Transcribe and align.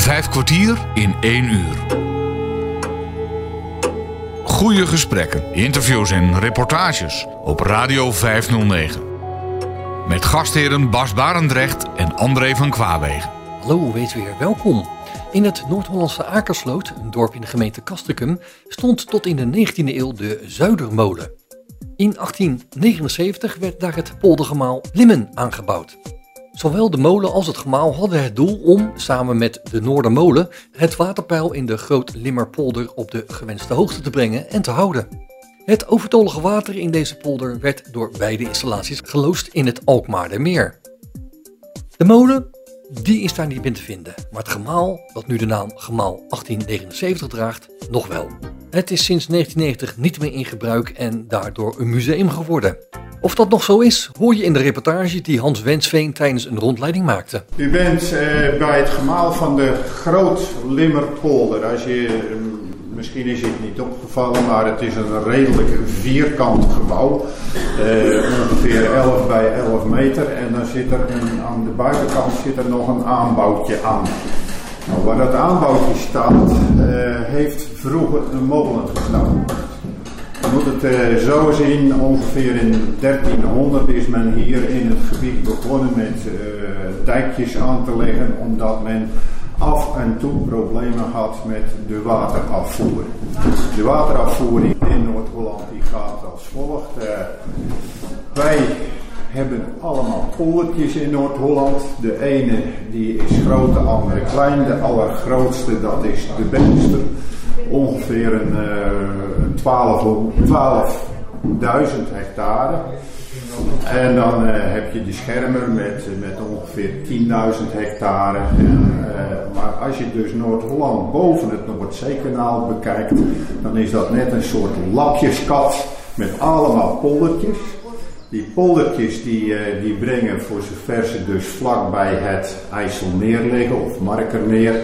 Vijf 0.00 0.28
kwartier 0.28 0.78
in 0.94 1.14
één 1.20 1.44
uur. 1.44 1.76
Goede 4.44 4.86
gesprekken, 4.86 5.54
interviews 5.54 6.10
en 6.10 6.38
reportages 6.38 7.26
op 7.44 7.60
Radio 7.60 8.12
509. 8.12 9.02
Met 10.08 10.24
gastheren 10.24 10.90
Bas 10.90 11.14
Barendrecht 11.14 11.86
en 11.96 12.16
André 12.16 12.56
van 12.56 12.70
Kwaabegen. 12.70 13.30
Hallo, 13.60 13.92
wees 13.92 14.14
weer 14.14 14.34
welkom. 14.38 14.88
In 15.32 15.44
het 15.44 15.64
Noord-Hollandse 15.68 16.24
Akersloot, 16.24 16.92
een 17.02 17.10
dorp 17.10 17.34
in 17.34 17.40
de 17.40 17.46
gemeente 17.46 17.80
Kastrikum, 17.80 18.40
stond 18.68 19.06
tot 19.10 19.26
in 19.26 19.36
de 19.36 19.66
19e 19.66 19.74
eeuw 19.74 20.12
de 20.12 20.44
Zuidermolen. 20.46 21.30
In 21.96 22.12
1879 22.12 23.56
werd 23.56 23.80
daar 23.80 23.96
het 23.96 24.18
poldergemaal 24.18 24.80
Limmen 24.92 25.28
aangebouwd. 25.34 25.96
Zowel 26.52 26.90
de 26.90 26.96
molen 26.96 27.32
als 27.32 27.46
het 27.46 27.56
gemaal 27.56 27.94
hadden 27.94 28.22
het 28.22 28.36
doel 28.36 28.60
om, 28.64 28.92
samen 28.96 29.38
met 29.38 29.60
de 29.70 29.80
Noordermolen, 29.80 30.48
het 30.72 30.96
waterpeil 30.96 31.52
in 31.52 31.66
de 31.66 31.76
Groot 31.76 32.14
Limmerpolder 32.14 32.94
op 32.94 33.10
de 33.10 33.24
gewenste 33.26 33.74
hoogte 33.74 34.00
te 34.00 34.10
brengen 34.10 34.50
en 34.50 34.62
te 34.62 34.70
houden. 34.70 35.08
Het 35.64 35.88
overtollige 35.88 36.40
water 36.40 36.76
in 36.76 36.90
deze 36.90 37.16
polder 37.16 37.60
werd 37.60 37.92
door 37.92 38.10
beide 38.18 38.44
installaties 38.44 39.00
geloosd 39.04 39.48
in 39.48 39.66
het 39.66 39.86
Alkmaardermeer. 39.86 40.80
De 41.96 42.04
molen, 42.04 42.50
die 43.02 43.20
is 43.20 43.34
daar 43.34 43.46
niet 43.46 43.64
in 43.64 43.72
te 43.72 43.82
vinden, 43.82 44.14
maar 44.30 44.42
het 44.42 44.52
gemaal, 44.52 45.00
dat 45.12 45.26
nu 45.26 45.36
de 45.36 45.46
naam 45.46 45.70
Gemaal 45.74 46.16
1879 46.16 47.28
draagt, 47.28 47.68
nog 47.90 48.06
wel. 48.06 48.28
Het 48.70 48.90
is 48.90 49.04
sinds 49.04 49.26
1990 49.26 49.96
niet 49.96 50.20
meer 50.20 50.32
in 50.32 50.44
gebruik 50.44 50.88
en 50.88 51.28
daardoor 51.28 51.74
een 51.78 51.90
museum 51.90 52.28
geworden. 52.28 52.76
Of 53.22 53.34
dat 53.34 53.48
nog 53.48 53.62
zo 53.62 53.78
is, 53.78 54.10
hoor 54.18 54.34
je 54.34 54.42
in 54.42 54.52
de 54.52 54.58
reportage 54.58 55.20
die 55.20 55.40
Hans 55.40 55.62
Wensveen 55.62 56.12
tijdens 56.12 56.46
een 56.46 56.58
rondleiding 56.58 57.04
maakte. 57.04 57.42
U 57.56 57.70
bent 57.70 58.02
eh, 58.02 58.10
bij 58.58 58.78
het 58.78 58.88
gemaal 58.88 59.32
van 59.32 59.56
de 59.56 59.74
Groot 59.94 60.40
Limmerpolder. 60.68 61.64
Als 61.64 61.84
je, 61.84 62.06
eh, 62.06 62.36
misschien 62.94 63.26
is 63.26 63.40
het 63.40 63.62
niet 63.62 63.80
opgevallen, 63.80 64.46
maar 64.46 64.66
het 64.66 64.80
is 64.80 64.94
een 64.94 65.24
redelijk 65.24 65.68
vierkant 65.86 66.72
gebouw. 66.72 67.26
Eh, 67.78 68.40
ongeveer 68.42 68.94
11 68.94 69.26
bij 69.26 69.52
11 69.52 69.84
meter. 69.84 70.28
En 70.28 70.52
dan 70.52 70.66
zit 70.66 70.90
er 70.90 71.06
aan 71.48 71.64
de 71.64 71.70
buitenkant 71.70 72.32
zit 72.44 72.56
er 72.56 72.68
nog 72.68 72.88
een 72.88 73.04
aanbouwtje 73.04 73.82
aan. 73.82 74.04
Nou, 74.88 75.04
waar 75.04 75.16
dat 75.16 75.34
aanbouwtje 75.34 75.94
staat, 76.08 76.52
heeft 77.26 77.68
vroeger 77.74 78.20
een 78.32 78.44
molen 78.44 78.88
gestaan. 78.94 79.44
Je 80.40 80.48
moet 80.52 80.64
het 80.64 80.84
uh, 80.84 81.16
zo 81.16 81.50
zien, 81.50 82.00
ongeveer 82.00 82.56
in 82.56 82.96
1300 83.00 83.88
is 83.88 84.06
men 84.06 84.32
hier 84.32 84.68
in 84.68 84.86
het 84.86 84.98
gebied 85.12 85.42
begonnen 85.42 85.90
met 85.94 86.26
uh, 86.26 86.32
dijkjes 87.04 87.56
aan 87.56 87.84
te 87.84 87.96
leggen, 87.96 88.36
omdat 88.40 88.82
men 88.82 89.10
af 89.58 89.96
en 89.96 90.16
toe 90.18 90.32
problemen 90.48 91.10
had 91.12 91.36
met 91.46 91.64
de 91.86 92.02
waterafvoer. 92.02 93.04
De 93.76 93.82
waterafvoer 93.82 94.60
in 94.64 95.04
Noord-Holland 95.12 95.62
gaat 95.90 96.32
als 96.32 96.42
volgt. 96.52 96.90
Uh, 96.98 97.04
wij 98.32 98.58
hebben 99.28 99.64
allemaal 99.80 100.28
poldertjes 100.36 100.94
in 100.94 101.10
Noord-Holland. 101.10 101.82
De 102.00 102.22
ene 102.22 102.62
die 102.90 103.16
is 103.16 103.36
groot, 103.46 103.72
de 103.72 103.78
andere 103.78 104.20
klein. 104.20 104.64
De 104.64 104.78
allergrootste 104.80 105.80
dat 105.80 106.04
is 106.04 106.26
de 106.36 106.44
Beemster 106.44 107.00
ongeveer 107.68 108.32
een, 108.32 108.52
uh, 108.52 109.54
12, 109.54 110.02
12.000 110.44 112.12
hectare. 112.12 112.76
En 113.84 114.14
dan 114.14 114.44
uh, 114.44 114.50
heb 114.52 114.92
je 114.92 115.04
de 115.04 115.12
schermer 115.12 115.68
met, 115.68 116.06
met 116.20 116.38
ongeveer 116.50 116.90
10.000 117.08 117.72
hectare. 117.72 118.38
En, 118.58 118.94
uh, 119.00 119.54
maar 119.54 119.72
als 119.88 119.98
je 119.98 120.04
dus 120.12 120.32
Noord-Holland 120.32 121.12
boven 121.12 121.50
het 121.50 121.66
Noordzeekanaal 121.66 122.66
bekijkt, 122.66 123.12
dan 123.62 123.76
is 123.76 123.90
dat 123.90 124.12
net 124.12 124.32
een 124.32 124.42
soort 124.42 124.72
lapjeskat 124.92 125.86
met 126.14 126.40
allemaal 126.40 126.96
poldertjes. 126.96 127.58
Die 128.28 128.50
poldertjes 128.54 129.22
die, 129.22 129.54
die 129.82 129.94
brengen 129.94 130.42
voor 130.42 130.60
zover 130.62 131.04
ze 131.04 131.24
dus 131.24 131.44
vlak 131.44 131.90
bij 131.90 132.14
het 132.14 132.56
IJsselmeer 132.72 133.40
liggen 133.40 133.84
of 133.84 134.00
Markermeer. 134.00 134.74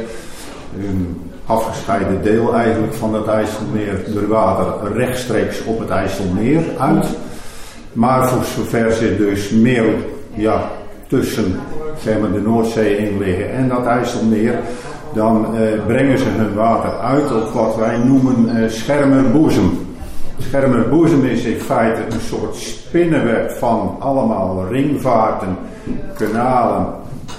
Um, 0.79 1.26
afgescheiden 1.47 2.23
deel 2.23 2.55
eigenlijk 2.55 2.95
van 2.95 3.15
het 3.15 3.27
IJsselmeer 3.27 4.05
door 4.15 4.29
water 4.29 4.93
rechtstreeks 4.93 5.65
op 5.65 5.79
het 5.79 5.91
IJsselmeer 5.91 6.63
uit. 6.79 7.07
Maar 7.93 8.29
voor 8.29 8.45
zover 8.45 8.93
ze 8.93 9.17
dus 9.17 9.51
meer 9.51 9.85
ja, 10.35 10.71
tussen 11.07 11.61
zeg 11.99 12.19
maar, 12.21 12.33
de 12.33 12.41
Noordzee 12.41 12.97
in 12.97 13.19
liggen 13.19 13.53
en 13.53 13.69
dat 13.69 13.87
IJsselmeer, 13.87 14.59
dan 15.15 15.57
eh, 15.57 15.85
brengen 15.87 16.19
ze 16.19 16.29
hun 16.29 16.55
water 16.55 16.99
uit 16.99 17.33
op 17.33 17.53
wat 17.53 17.77
wij 17.77 17.99
noemen 17.99 18.57
eh, 18.57 18.69
schermerboezem. 18.69 19.87
Schermerboezem 20.39 21.25
is 21.25 21.45
in 21.45 21.61
feite 21.61 22.01
een 22.11 22.21
soort 22.21 22.57
spinnenweb 22.57 23.51
van 23.51 23.97
allemaal 23.99 24.67
ringvaarten, 24.71 25.57
kanalen 26.15 26.87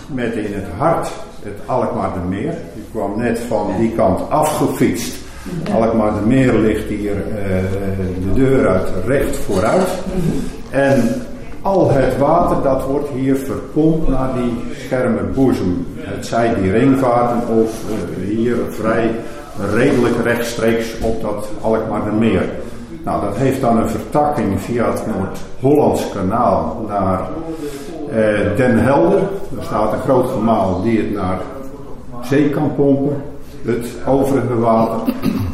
met 0.07 0.33
in 0.33 0.53
het 0.53 0.67
hart 0.77 1.11
het 1.43 1.59
Alkmaardermeer. 1.65 2.53
Kwam 2.97 3.17
net 3.17 3.39
van 3.39 3.67
die 3.77 3.91
kant 3.91 4.29
afgefietst. 4.29 5.15
Alkmaardermeer 5.73 6.53
ligt 6.53 6.89
hier 6.89 7.15
uh, 7.15 7.35
de 8.23 8.33
deur 8.33 8.67
uit 8.67 8.87
recht 9.05 9.35
vooruit. 9.35 9.87
En 10.69 11.21
al 11.61 11.91
het 11.91 12.17
water 12.17 12.57
dat 12.63 12.85
wordt 12.85 13.09
hier 13.09 13.35
verpompt 13.35 14.07
naar 14.07 14.29
die 14.33 14.53
schermerboezem. 14.85 15.87
Het 15.97 16.25
zij 16.25 16.55
die 16.61 16.71
ringvaarten 16.71 17.55
of 17.55 17.83
uh, 17.89 18.27
hier 18.27 18.55
vrij 18.69 19.11
redelijk 19.73 20.15
rechtstreeks 20.23 20.99
op 21.01 21.21
dat 21.21 21.49
Alkmaardermeer. 21.61 22.49
Nou, 23.03 23.21
dat 23.21 23.35
heeft 23.35 23.61
dan 23.61 23.77
een 23.77 23.89
vertakking 23.89 24.61
via 24.61 24.91
het 24.91 25.03
Noord-Hollands 25.07 26.09
kanaal 26.13 26.85
naar 26.87 27.19
uh, 28.09 28.15
Den 28.55 28.77
Helder. 28.77 29.19
Er 29.57 29.63
staat 29.63 29.93
een 29.93 29.99
groot 29.99 30.29
gemaal 30.29 30.81
die 30.81 30.97
het 30.97 31.13
naar 31.13 31.39
zee 32.21 32.49
kan 32.49 32.75
pompen, 32.75 33.21
het 33.65 33.87
overige 34.07 34.59
water. 34.59 35.13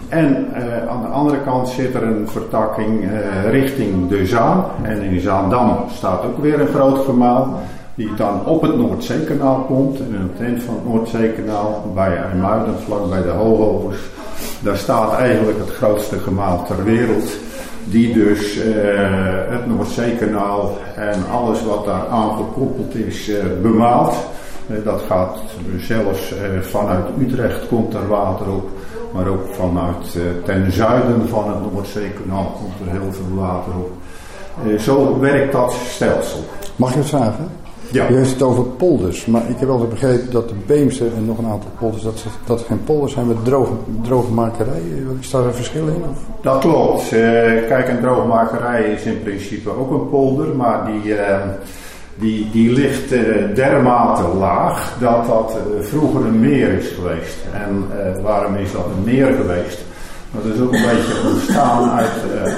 En 0.09 0.47
uh, 0.57 0.88
aan 0.88 1.01
de 1.01 1.07
andere 1.07 1.41
kant 1.41 1.69
zit 1.69 1.94
er 1.94 2.03
een 2.03 2.28
vertakking 2.28 3.03
uh, 3.03 3.50
richting 3.50 4.09
de 4.09 4.25
Zaan. 4.25 4.66
En 4.81 5.02
in 5.02 5.19
Zaandam 5.19 5.78
staat 5.90 6.23
ook 6.25 6.38
weer 6.41 6.62
een 6.62 6.68
groot 6.68 7.06
gemaal. 7.06 7.59
Die 7.96 8.13
dan 8.16 8.46
op 8.46 8.62
het 8.62 8.78
Noordzeekanaal 8.78 9.59
komt. 9.59 10.00
En 10.00 10.06
in 10.06 10.29
het 10.34 10.41
eind 10.41 10.63
van 10.63 10.73
het 10.73 10.85
Noordzeekanaal, 10.85 11.91
bij 11.94 12.18
IJmuiden, 12.18 12.73
vlak 12.85 13.09
bij 13.09 13.22
de 13.22 13.29
Hoogovers. 13.29 14.00
Daar 14.59 14.78
staat 14.78 15.18
eigenlijk 15.18 15.57
het 15.57 15.69
grootste 15.69 16.19
gemaal 16.19 16.66
ter 16.66 16.84
wereld 16.84 17.38
die 17.84 18.13
dus 18.13 18.57
uh, 18.57 18.63
het 19.47 19.68
Noordzeekanaal 19.68 20.78
en 20.96 21.25
alles 21.31 21.63
wat 21.63 21.85
daar 21.85 22.07
aan 22.07 22.38
gekoppeld 22.38 22.96
is 22.96 23.31
bemaalt. 23.62 24.16
Uh, 24.68 24.85
dat 24.85 25.01
gaat 25.07 25.38
zelfs 25.79 26.34
vanuit 26.62 27.06
Utrecht 27.19 27.68
komt 27.68 27.94
er 27.94 28.07
water 28.07 28.47
op, 28.51 28.69
maar 29.13 29.28
ook 29.28 29.46
vanuit 29.51 30.18
ten 30.46 30.72
zuiden 30.72 31.28
van 31.28 31.50
het 31.50 31.72
Noordzeekanaal 31.72 32.57
komt 32.59 32.90
er 32.90 33.00
heel 33.00 33.12
veel 33.12 33.35
water 33.35 33.73
op. 33.73 33.91
zo 34.79 35.19
werkt 35.19 35.52
dat 35.52 35.73
stelsel. 35.73 36.40
Mag 36.75 36.90
ik 36.90 36.96
het 36.96 37.06
vragen? 37.06 37.50
Ja. 37.94 38.09
U 38.09 38.16
heeft 38.16 38.31
het 38.31 38.41
over 38.41 38.63
polders, 38.63 39.25
maar 39.25 39.50
ik 39.50 39.59
heb 39.59 39.69
altijd 39.69 39.90
begrepen 39.90 40.31
dat 40.31 40.50
de 40.50 40.56
Beemse 40.66 41.07
en 41.16 41.25
nog 41.25 41.38
een 41.38 41.46
aantal 41.46 41.69
polders, 41.79 42.03
dat, 42.03 42.25
dat 42.46 42.62
geen 42.62 42.84
polders 42.84 43.13
zijn 43.13 43.28
met 43.28 43.46
droge, 43.46 43.73
droogmakerij. 44.02 44.81
Is 45.19 45.29
daar 45.29 45.46
een 45.46 45.53
verschil 45.53 45.88
in? 45.88 46.03
Of? 46.09 46.18
Dat 46.41 46.59
klopt. 46.59 47.09
Kijk, 47.68 47.88
een 47.88 48.00
droogmakerij 48.02 48.84
is 48.84 49.03
in 49.03 49.22
principe 49.23 49.69
ook 49.78 49.91
een 49.91 50.09
polder, 50.09 50.56
maar 50.56 50.85
die, 50.85 51.12
uh, 51.12 51.40
die, 52.16 52.50
die 52.51 52.72
ligt 52.72 53.12
uh, 53.12 53.56
dermate 53.56 54.28
laag 54.28 54.97
dat 55.00 55.28
dat 55.28 55.57
vroeger 55.81 56.25
een 56.25 56.40
meer 56.40 56.69
is 56.69 56.87
geweest. 56.87 57.37
En 57.53 57.87
waarom 58.22 58.55
is 58.55 58.72
dat 58.72 58.85
een 58.85 59.03
meer 59.03 59.34
geweest? 59.34 59.79
Dat 60.32 60.53
is 60.53 60.59
ook 60.59 60.73
een 60.73 60.82
beetje 60.82 61.29
ontstaan 61.29 61.90
uit, 61.90 62.09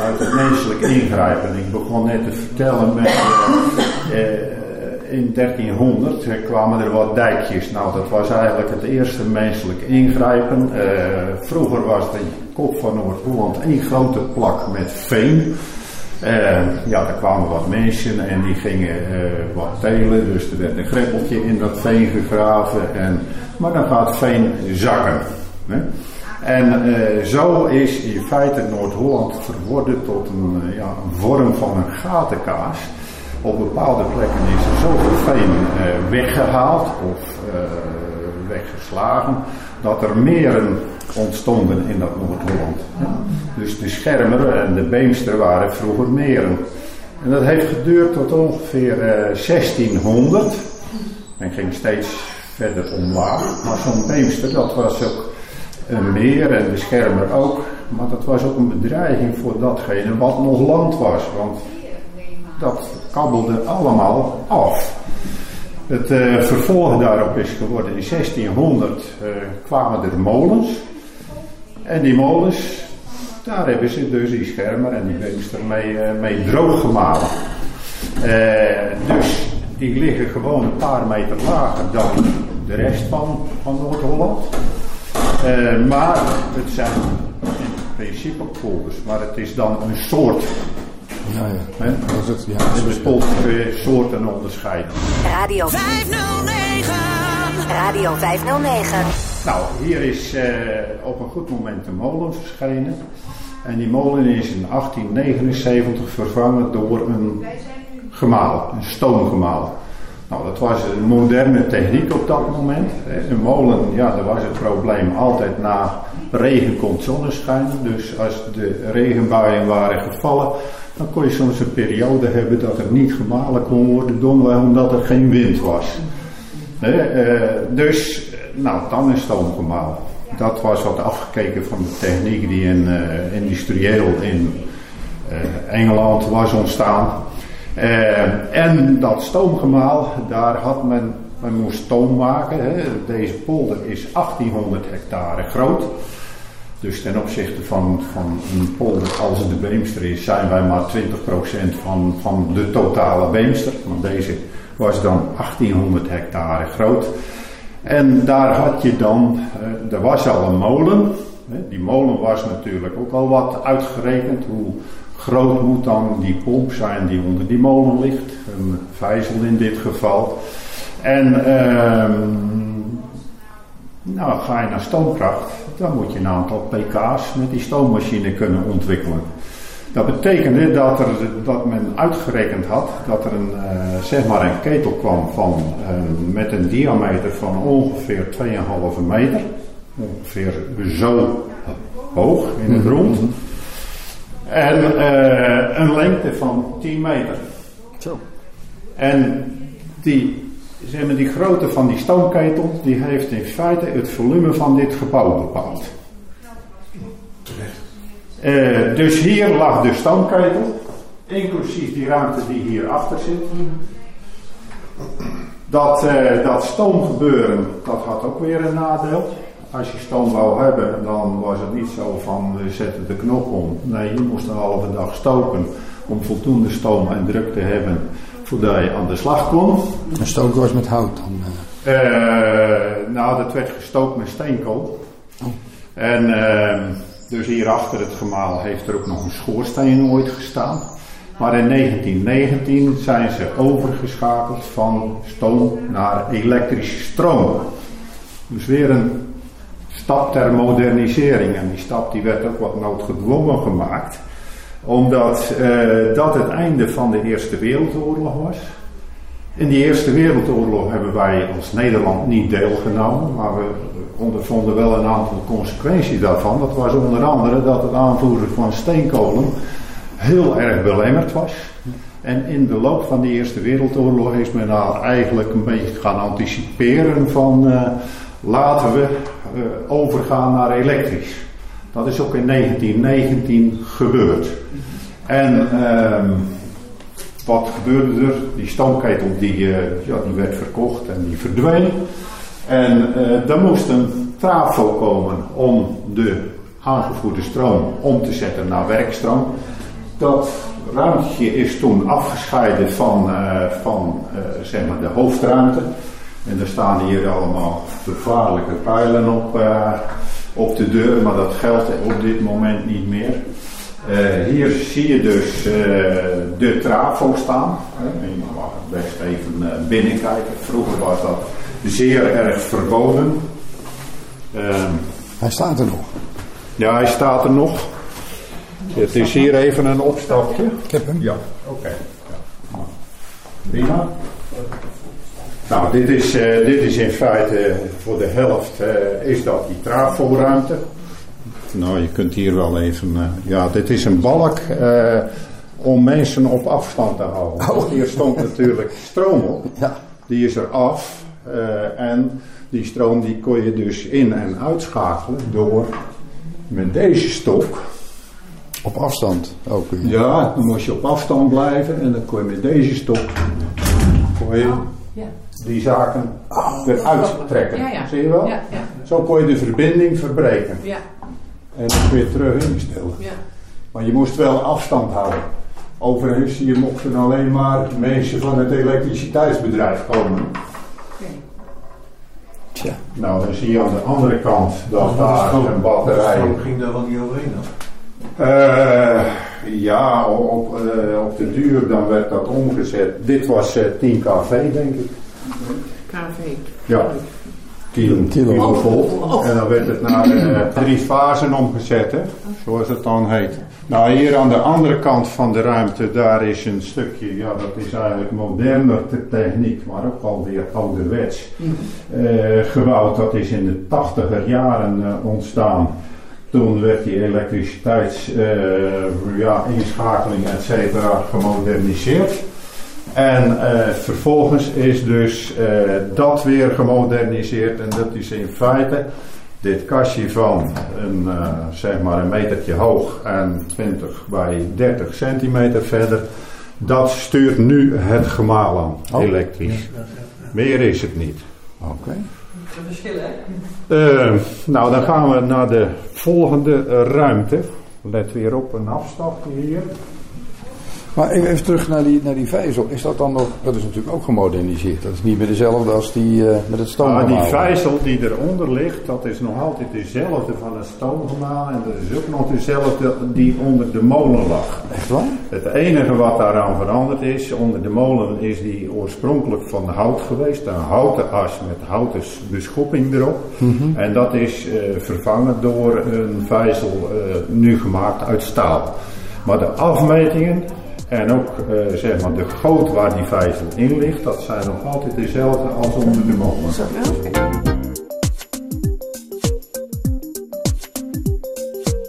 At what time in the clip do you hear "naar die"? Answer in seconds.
451.88-452.22, 452.24-452.48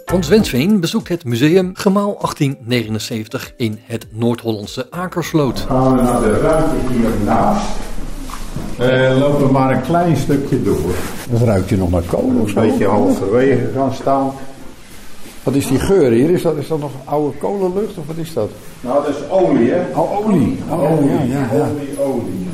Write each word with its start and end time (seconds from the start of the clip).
Hans 0.05 0.27
Wensveen 0.27 0.79
bezoekt 0.79 1.07
het 1.07 1.25
museum 1.25 1.71
Gemaal 1.73 2.17
1879 2.19 3.53
in 3.57 3.79
het 3.83 4.07
Noord-Hollandse 4.11 4.87
Akersloot. 4.89 5.59
Gaan 5.59 5.95
we 5.95 6.01
naar 6.01 6.21
de 6.21 6.39
ruimte 6.39 6.93
hiernaast. 6.93 7.65
Uh, 8.79 9.17
lopen 9.19 9.45
we 9.45 9.51
maar 9.51 9.75
een 9.75 9.81
klein 9.81 10.17
stukje 10.17 10.63
door. 10.63 10.95
Dan 11.29 11.43
ruikt 11.43 11.69
je 11.69 11.77
nog 11.77 11.91
naar 11.91 12.01
kolen 12.01 12.41
of 12.41 12.49
zo? 12.49 12.59
Een 12.59 12.69
beetje 12.69 12.87
halverwege 12.87 13.69
gaan 13.73 13.93
staan. 13.93 14.31
Wat 15.47 15.55
is 15.55 15.67
die 15.67 15.79
geur 15.79 16.11
hier? 16.11 16.29
Is 16.29 16.41
dat, 16.41 16.57
is 16.57 16.67
dat 16.67 16.79
nog 16.79 16.91
oude 17.05 17.37
kolenlucht 17.37 17.97
of 17.97 18.07
wat 18.07 18.17
is 18.17 18.33
dat? 18.33 18.49
Nou, 18.81 19.03
dat 19.03 19.15
is 19.15 19.29
olie, 19.29 19.69
hè? 19.71 19.99
Oh, 19.99 20.25
olie. 20.25 20.57
Oh, 20.69 20.91
olie, 20.91 21.09
ja, 21.09 21.21
ja, 21.21 21.47
ja. 21.53 21.69
Olie, 21.69 21.99
olie. 21.99 22.47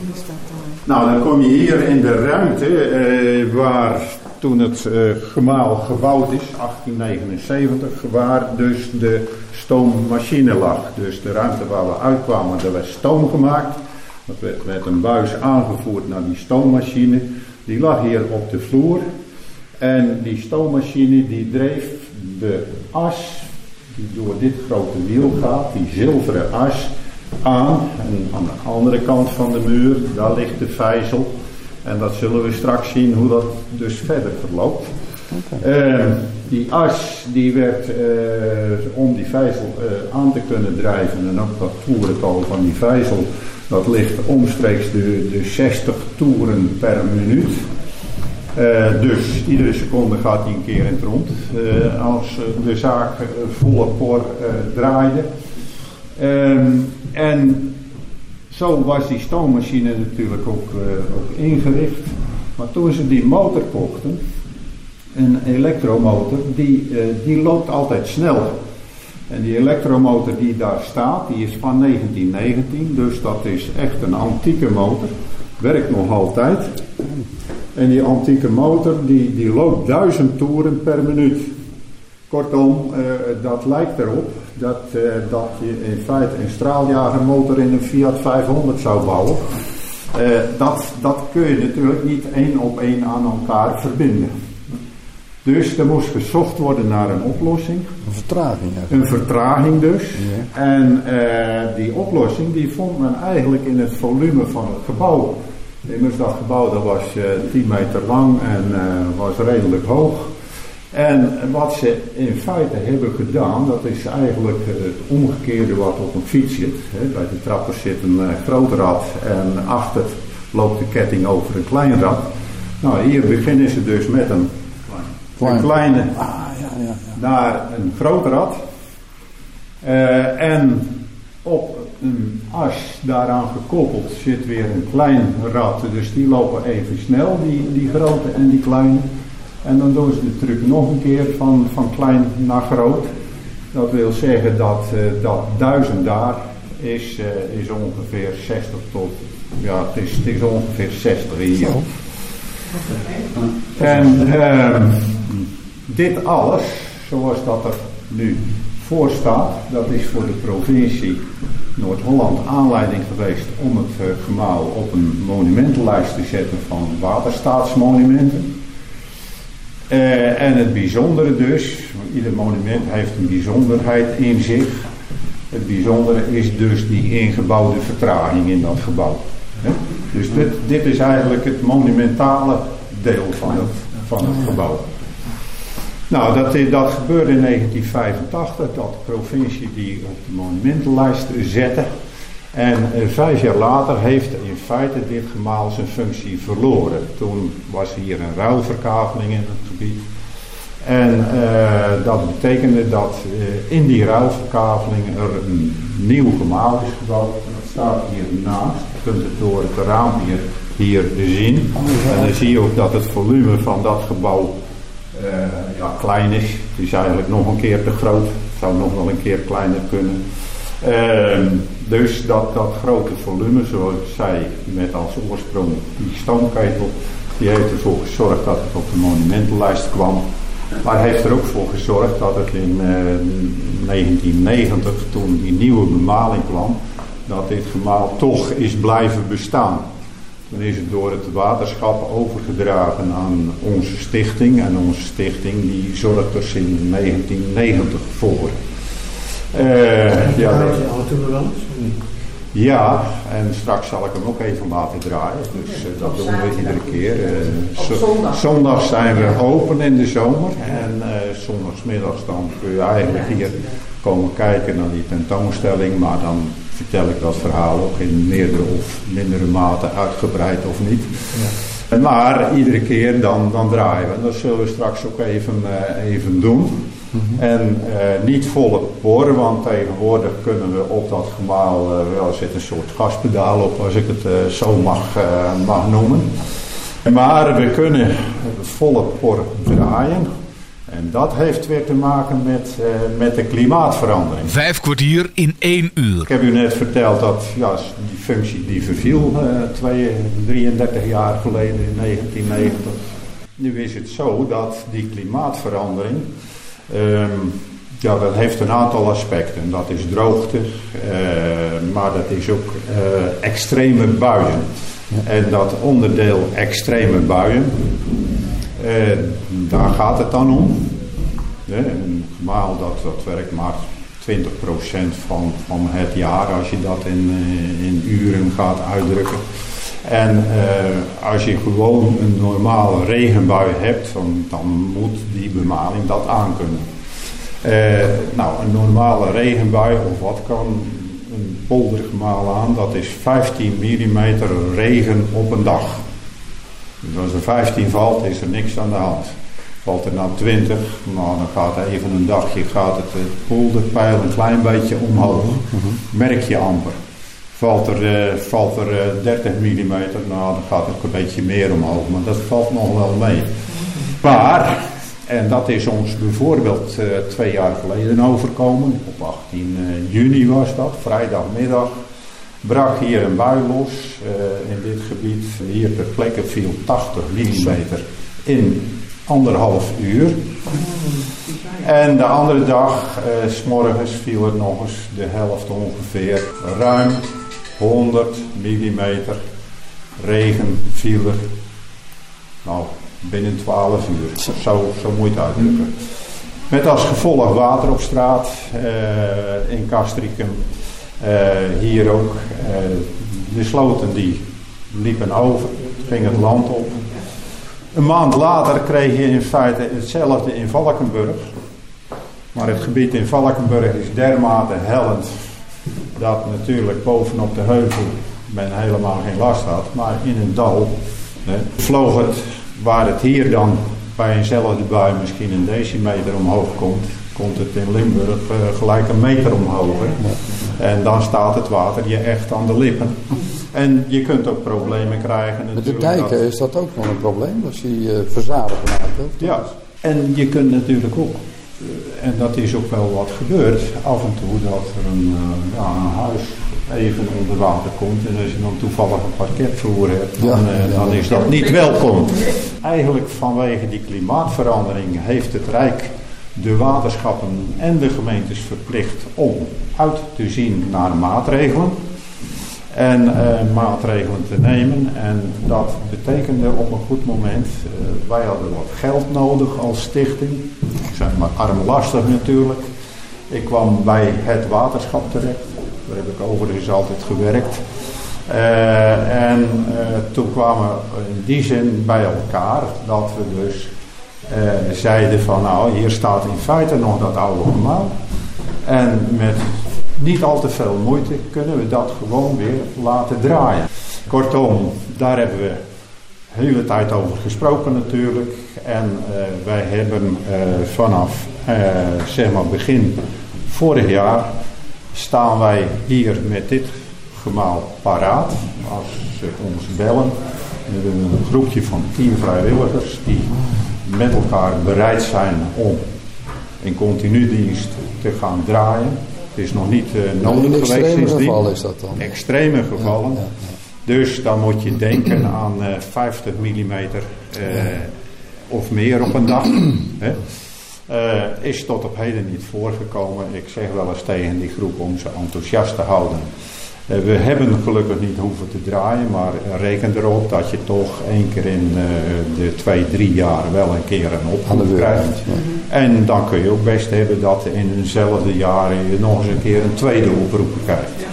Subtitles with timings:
[0.84, 4.02] Nou, dan kom je hier in de ruimte eh, waar
[4.40, 10.80] toen het eh, gemaal gebouwd is, 1879, waar dus de stoommachine lag.
[10.96, 13.78] Dus de ruimte waar we uitkwamen, daar werd stoom gemaakt.
[14.26, 17.22] Dat werd met een buis aangevoerd naar die stoommachine.
[17.66, 19.00] Die lag hier op de vloer.
[19.78, 22.03] En die stoommachine die dreef
[22.40, 23.16] de as
[23.96, 26.90] die door dit grote wiel gaat, die zilveren as,
[27.42, 27.80] aan.
[28.00, 31.34] En aan de andere kant van de muur, daar ligt de vijzel.
[31.84, 34.88] En dat zullen we straks zien hoe dat dus verder verloopt.
[35.66, 36.06] Uh,
[36.50, 37.96] die as die werd uh,
[38.94, 43.28] om die vijzel uh, aan te kunnen drijven en ook dat toerental van die vijzel
[43.68, 47.52] dat ligt omstreeks de, de 60 toeren per minuut.
[48.60, 51.30] Uh, dus iedere seconde gaat hij een keer in het rond.
[51.56, 53.12] Uh, als de zaak
[53.58, 54.26] volle por
[54.76, 55.24] draaide.
[56.22, 57.74] Um, en
[58.50, 60.70] zo was die stoommachine natuurlijk ook,
[61.16, 62.02] ook ingericht.
[62.56, 64.20] Maar toen ze die motor kochten,
[65.16, 66.92] een elektromotor, die,
[67.26, 68.62] die loopt altijd snel.
[69.30, 74.14] En die elektromotor die daar staat, die is van 1919, dus dat is echt een
[74.14, 75.08] antieke motor.
[75.60, 76.84] Werkt nog altijd.
[77.76, 81.42] En die antieke motor die, die loopt duizend toeren per minuut.
[82.28, 82.98] Kortom, uh,
[83.42, 88.80] dat lijkt erop dat, uh, dat je in feite een straaljagermotor in een Fiat 500
[88.80, 89.36] zou bouwen.
[90.20, 94.30] Uh, dat, dat kun je natuurlijk niet één op één aan elkaar verbinden.
[95.44, 97.80] Dus er moest gezocht worden naar een oplossing.
[98.08, 98.72] Een vertraging.
[98.90, 100.04] Een vertraging dus.
[100.04, 100.62] Ja.
[100.62, 101.04] En
[101.76, 105.36] die oplossing die vond men eigenlijk in het volume van het gebouw.
[105.88, 110.28] Immers dat gebouw dat was uh, eh, 10 meter lang en uh, was redelijk hoog.
[110.92, 116.26] En wat ze in feite hebben gedaan, dat is eigenlijk het omgekeerde wat op een
[116.26, 116.76] fiets zit.
[116.92, 117.06] Hè.
[117.06, 120.04] Bij de trappen zit een uh, groot rad en achter
[120.52, 122.20] loopt de ketting over een klein rad.
[122.80, 124.50] Nou, hier beginnen ze dus met een,
[125.40, 126.28] een kleine ah,
[126.60, 126.96] ja, ja, ja.
[127.20, 128.56] naar een groot rad.
[129.86, 130.88] Uh, en
[131.42, 135.82] op een as daaraan gekoppeld zit weer een klein rad.
[135.94, 139.00] Dus die lopen even snel, die, die grote en die kleine.
[139.66, 143.06] En dan doen ze de truc nog een keer van, van klein naar groot.
[143.72, 146.36] Dat wil zeggen dat, uh, dat duizend daar
[146.80, 149.12] is, uh, is ongeveer 60 tot,
[149.62, 151.68] ja het is, het is ongeveer 60 hier.
[153.78, 154.82] En uh,
[155.86, 156.64] dit alles,
[157.10, 157.74] zoals dat er
[158.08, 158.38] nu
[158.86, 161.18] voor staat, dat is voor de provincie
[161.76, 168.62] Noord-Holland aanleiding geweest om het uh, op een monumentenlijst te zetten van waterstaatsmonumenten.
[169.90, 171.78] Uh, en het bijzondere dus,
[172.14, 174.68] ieder monument heeft een bijzonderheid in zich.
[175.50, 179.20] Het bijzondere is dus die ingebouwde vertraging in dat gebouw.
[180.12, 182.58] Dus dit, dit is eigenlijk het monumentale
[183.02, 183.72] deel van het,
[184.08, 184.80] van het gebouw.
[186.14, 191.84] Nou, dat, dat gebeurde in 1985, dat de provincie die op de monumentenlijst zette.
[192.52, 197.00] En eh, vijf jaar later heeft in feite dit gemaal zijn functie verloren.
[197.18, 200.00] Toen was hier een ruilverkaveling in het gebied.
[200.86, 203.16] En uh, dat betekende dat
[203.68, 207.34] in die ruilverkaveling er een nieuw gemaal is gebouwd.
[207.34, 208.80] Dat staat hier naast.
[208.94, 210.12] Je kunt het door het raam
[210.76, 211.74] hier, zien.
[212.16, 214.54] En dan zie je ook dat het volume van dat gebouw
[215.78, 216.50] ja, klein is.
[216.50, 218.26] Het is eigenlijk nog een keer te groot.
[218.26, 220.24] Het zou nog wel een keer kleiner kunnen.
[220.86, 221.48] Ehm,
[221.88, 226.90] dus dat, dat grote volume, zoals ik met als oorsprong die stoomketel,
[227.38, 230.22] die heeft ervoor gezorgd dat het op de monumentenlijst kwam.
[230.84, 232.82] Maar heeft er ook voor gezorgd dat het in
[233.86, 236.78] 1990, eh, toen die nieuwe bemaling kwam,
[237.26, 239.80] dat dit gemaal toch is blijven bestaan.
[240.54, 244.62] Toen is het door het waterschap overgedragen aan onze stichting.
[244.62, 248.50] En onze stichting die zorgt er sinds 1990 voor.
[249.56, 251.52] Uh, ja, we wel
[252.56, 255.44] Ja, en straks zal ik hem ook even laten draaien.
[255.66, 257.16] Dus uh, dat doen we iedere keer.
[257.16, 258.38] Uh, zondag.
[258.38, 260.50] zondag zijn we open in de zomer.
[260.66, 263.50] En uh, zondagsmiddags dan kun je eigenlijk hier
[264.02, 266.00] komen kijken naar die tentoonstelling.
[266.00, 266.42] Maar dan
[266.76, 271.04] vertel ik dat verhaal ook in meerdere of mindere mate uitgebreid of niet.
[271.90, 271.98] Ja.
[271.98, 274.16] Maar iedere keer dan, dan draaien we.
[274.16, 275.64] En dat zullen we straks ook even,
[276.04, 276.92] even doen.
[277.14, 277.44] Mhm.
[277.44, 282.54] En uh, niet volle poren, want tegenwoordig kunnen we op dat gemaal, uh, wel zit
[282.54, 285.18] een soort gaspedaal op, als ik het uh, zo mag,
[285.66, 286.22] mag noemen.
[287.14, 288.16] Maar we kunnen
[288.62, 290.28] volle por draaien.
[290.86, 292.78] En dat heeft weer te maken met,
[293.18, 294.52] met de klimaatverandering.
[294.52, 296.22] Vijf kwartier in één uur.
[296.22, 297.76] Ik heb u net verteld dat ja,
[298.10, 299.34] die functie die verviel
[300.46, 302.92] 33 jaar geleden in 1990.
[303.56, 306.18] Nu is het zo dat die klimaatverandering
[306.94, 307.62] Um,
[308.04, 309.72] ja, dat heeft een aantal aspecten.
[309.72, 314.60] Dat is droogte, uh, maar dat is ook uh, extreme buien.
[315.24, 317.72] En dat onderdeel extreme buien,
[318.86, 319.18] uh,
[319.50, 320.90] daar gaat het dan om.
[321.70, 323.74] een gemaal dat, dat werkt maar
[324.30, 324.34] 20%
[325.28, 327.32] van, van het jaar als je dat in,
[327.80, 329.38] in uren gaat uitdrukken.
[330.10, 330.46] En
[331.24, 336.80] als je gewoon een normale regenbui hebt, dan, dan moet die bemaling dat aankunnen.
[337.66, 337.72] Uh,
[338.34, 340.82] nou, een normale regenbui of wat kan
[341.34, 342.76] een poldergemaal aan?
[342.76, 344.18] Dat is 15 mm
[344.76, 346.00] regen op een dag.
[347.00, 349.26] Dus als er 15 valt, is er niks aan de hand.
[349.84, 354.22] Valt er nou 20, nou dan gaat er even een dagje gaat het, het polderpeil
[354.22, 355.44] een klein beetje omhoog.
[356.10, 356.92] Merk je amper.
[357.58, 359.88] Valt er, uh, valt er uh, 30 mm,
[360.28, 363.44] nou dan gaat het een beetje meer omhoog, maar dat valt nog wel mee.
[364.22, 364.92] Maar
[365.26, 369.02] en dat is ons bijvoorbeeld uh, twee jaar geleden overkomen.
[369.06, 371.90] Op 18 uh, juni was dat, vrijdagmiddag.
[372.62, 373.92] Brak hier een bui los
[374.24, 375.46] uh, in dit gebied.
[375.72, 377.76] Hier ter plekke viel 80 mm
[378.44, 378.82] in
[379.26, 380.32] anderhalf uur.
[381.86, 386.42] En de andere dag, s morgens, viel er nog eens de helft ongeveer.
[386.80, 387.12] Ruim
[387.88, 389.00] 100 mm
[390.26, 391.36] regen viel er.
[392.64, 392.84] Nou,
[393.20, 394.40] binnen 12 uur.
[394.62, 395.96] Zo, zo moet je het uitdrukken.
[396.68, 400.50] Met als gevolg water op straat uh, in Castricum.
[401.24, 401.30] Uh,
[401.80, 402.34] hier ook.
[402.34, 402.98] Uh,
[403.56, 404.42] de sloten die
[405.02, 405.70] liepen over.
[406.08, 406.92] ging het land op.
[407.94, 411.36] Een maand later kreeg je in feite hetzelfde in Valkenburg.
[412.52, 415.28] Maar het gebied in Valkenburg is dermate hellend
[416.20, 418.04] dat natuurlijk bovenop de heuvel
[418.46, 419.86] men helemaal geen last had.
[419.92, 420.90] Maar in een dal
[421.44, 422.38] hè, vloog het,
[422.84, 423.78] waar het hier dan
[424.16, 429.20] bij eenzelfde bui misschien een decimeter omhoog komt, komt het in Limburg uh, gelijk een
[429.20, 429.96] meter omhoog.
[430.00, 430.34] Hè.
[430.86, 433.16] En dan staat het water je echt aan de lippen.
[433.72, 435.66] En je kunt ook problemen krijgen.
[435.74, 439.32] Met de dijken is dat ook nog een probleem, als die uh, verzadigen maken.
[439.38, 439.64] Ja,
[440.02, 441.36] en je kunt natuurlijk ook
[442.22, 443.82] en dat is ook wel wat gebeurd.
[444.04, 446.42] Af en toe dat er een, uh, ja, een huis
[446.94, 448.28] even onder water komt.
[448.28, 452.26] En als je dan toevallig een parketvloer hebt, dan, uh, dan is dat niet welkom.
[452.82, 456.10] Eigenlijk vanwege die klimaatverandering heeft het Rijk
[456.54, 461.92] de waterschappen en de gemeentes verplicht om uit te zien naar maatregelen
[462.96, 465.10] en uh, maatregelen te nemen.
[465.16, 470.52] En dat betekende op een goed moment, uh, wij hadden wat geld nodig als stichting.
[470.80, 472.80] Ik zeg maar armlastig natuurlijk.
[473.48, 475.66] Ik kwam bij het waterschap terecht.
[476.08, 477.80] Daar heb ik overigens altijd gewerkt.
[478.50, 479.70] Uh, en
[480.32, 483.88] toen kwamen we in die zin bij elkaar dat we dus
[485.02, 488.12] zeiden van nou hier staat in feite nog dat oude gemaal.
[488.86, 489.56] En met
[490.24, 493.88] niet al te veel moeite kunnen we dat gewoon weer laten draaien.
[494.28, 495.72] Kortom, daar hebben we
[496.56, 498.52] de hele tijd over gesproken natuurlijk.
[498.86, 500.58] En uh, wij hebben uh,
[500.94, 501.76] vanaf uh,
[502.28, 503.20] zeg maar begin
[503.68, 504.46] vorig jaar
[505.14, 506.86] staan wij hier met dit
[507.42, 508.52] gemaal paraat.
[508.90, 509.06] Als
[509.40, 510.32] ze ons bellen.
[510.86, 513.42] We hebben een groepje van tien vrijwilligers die
[514.18, 515.98] met elkaar bereid zijn om
[516.82, 517.90] in continu dienst
[518.22, 519.18] te gaan draaien.
[519.56, 522.20] Het is nog niet uh, nodig geweest extreme gevallen is dat dan?
[522.20, 523.38] Extreme gevallen.
[524.06, 527.08] Dus dan moet je denken aan uh, 50 mm uh,
[528.68, 529.66] of meer op een dag.
[530.26, 530.34] Hè?
[531.12, 533.46] Uh, is tot op heden niet voorgekomen.
[533.52, 536.40] Ik zeg wel eens tegen die groep om ze enthousiast te houden.
[537.08, 541.50] Uh, we hebben gelukkig niet hoeven te draaien, maar reken erop dat je toch één
[541.54, 542.04] keer in uh,
[542.58, 545.38] de twee, drie jaar wel een keer een oproep krijgt.
[545.46, 545.54] Ja.
[545.90, 549.62] En dan kun je ook best hebben dat in eenzelfde jaren je nog eens een
[549.62, 551.12] keer een tweede oproep krijgt.
[551.18, 551.28] Ja,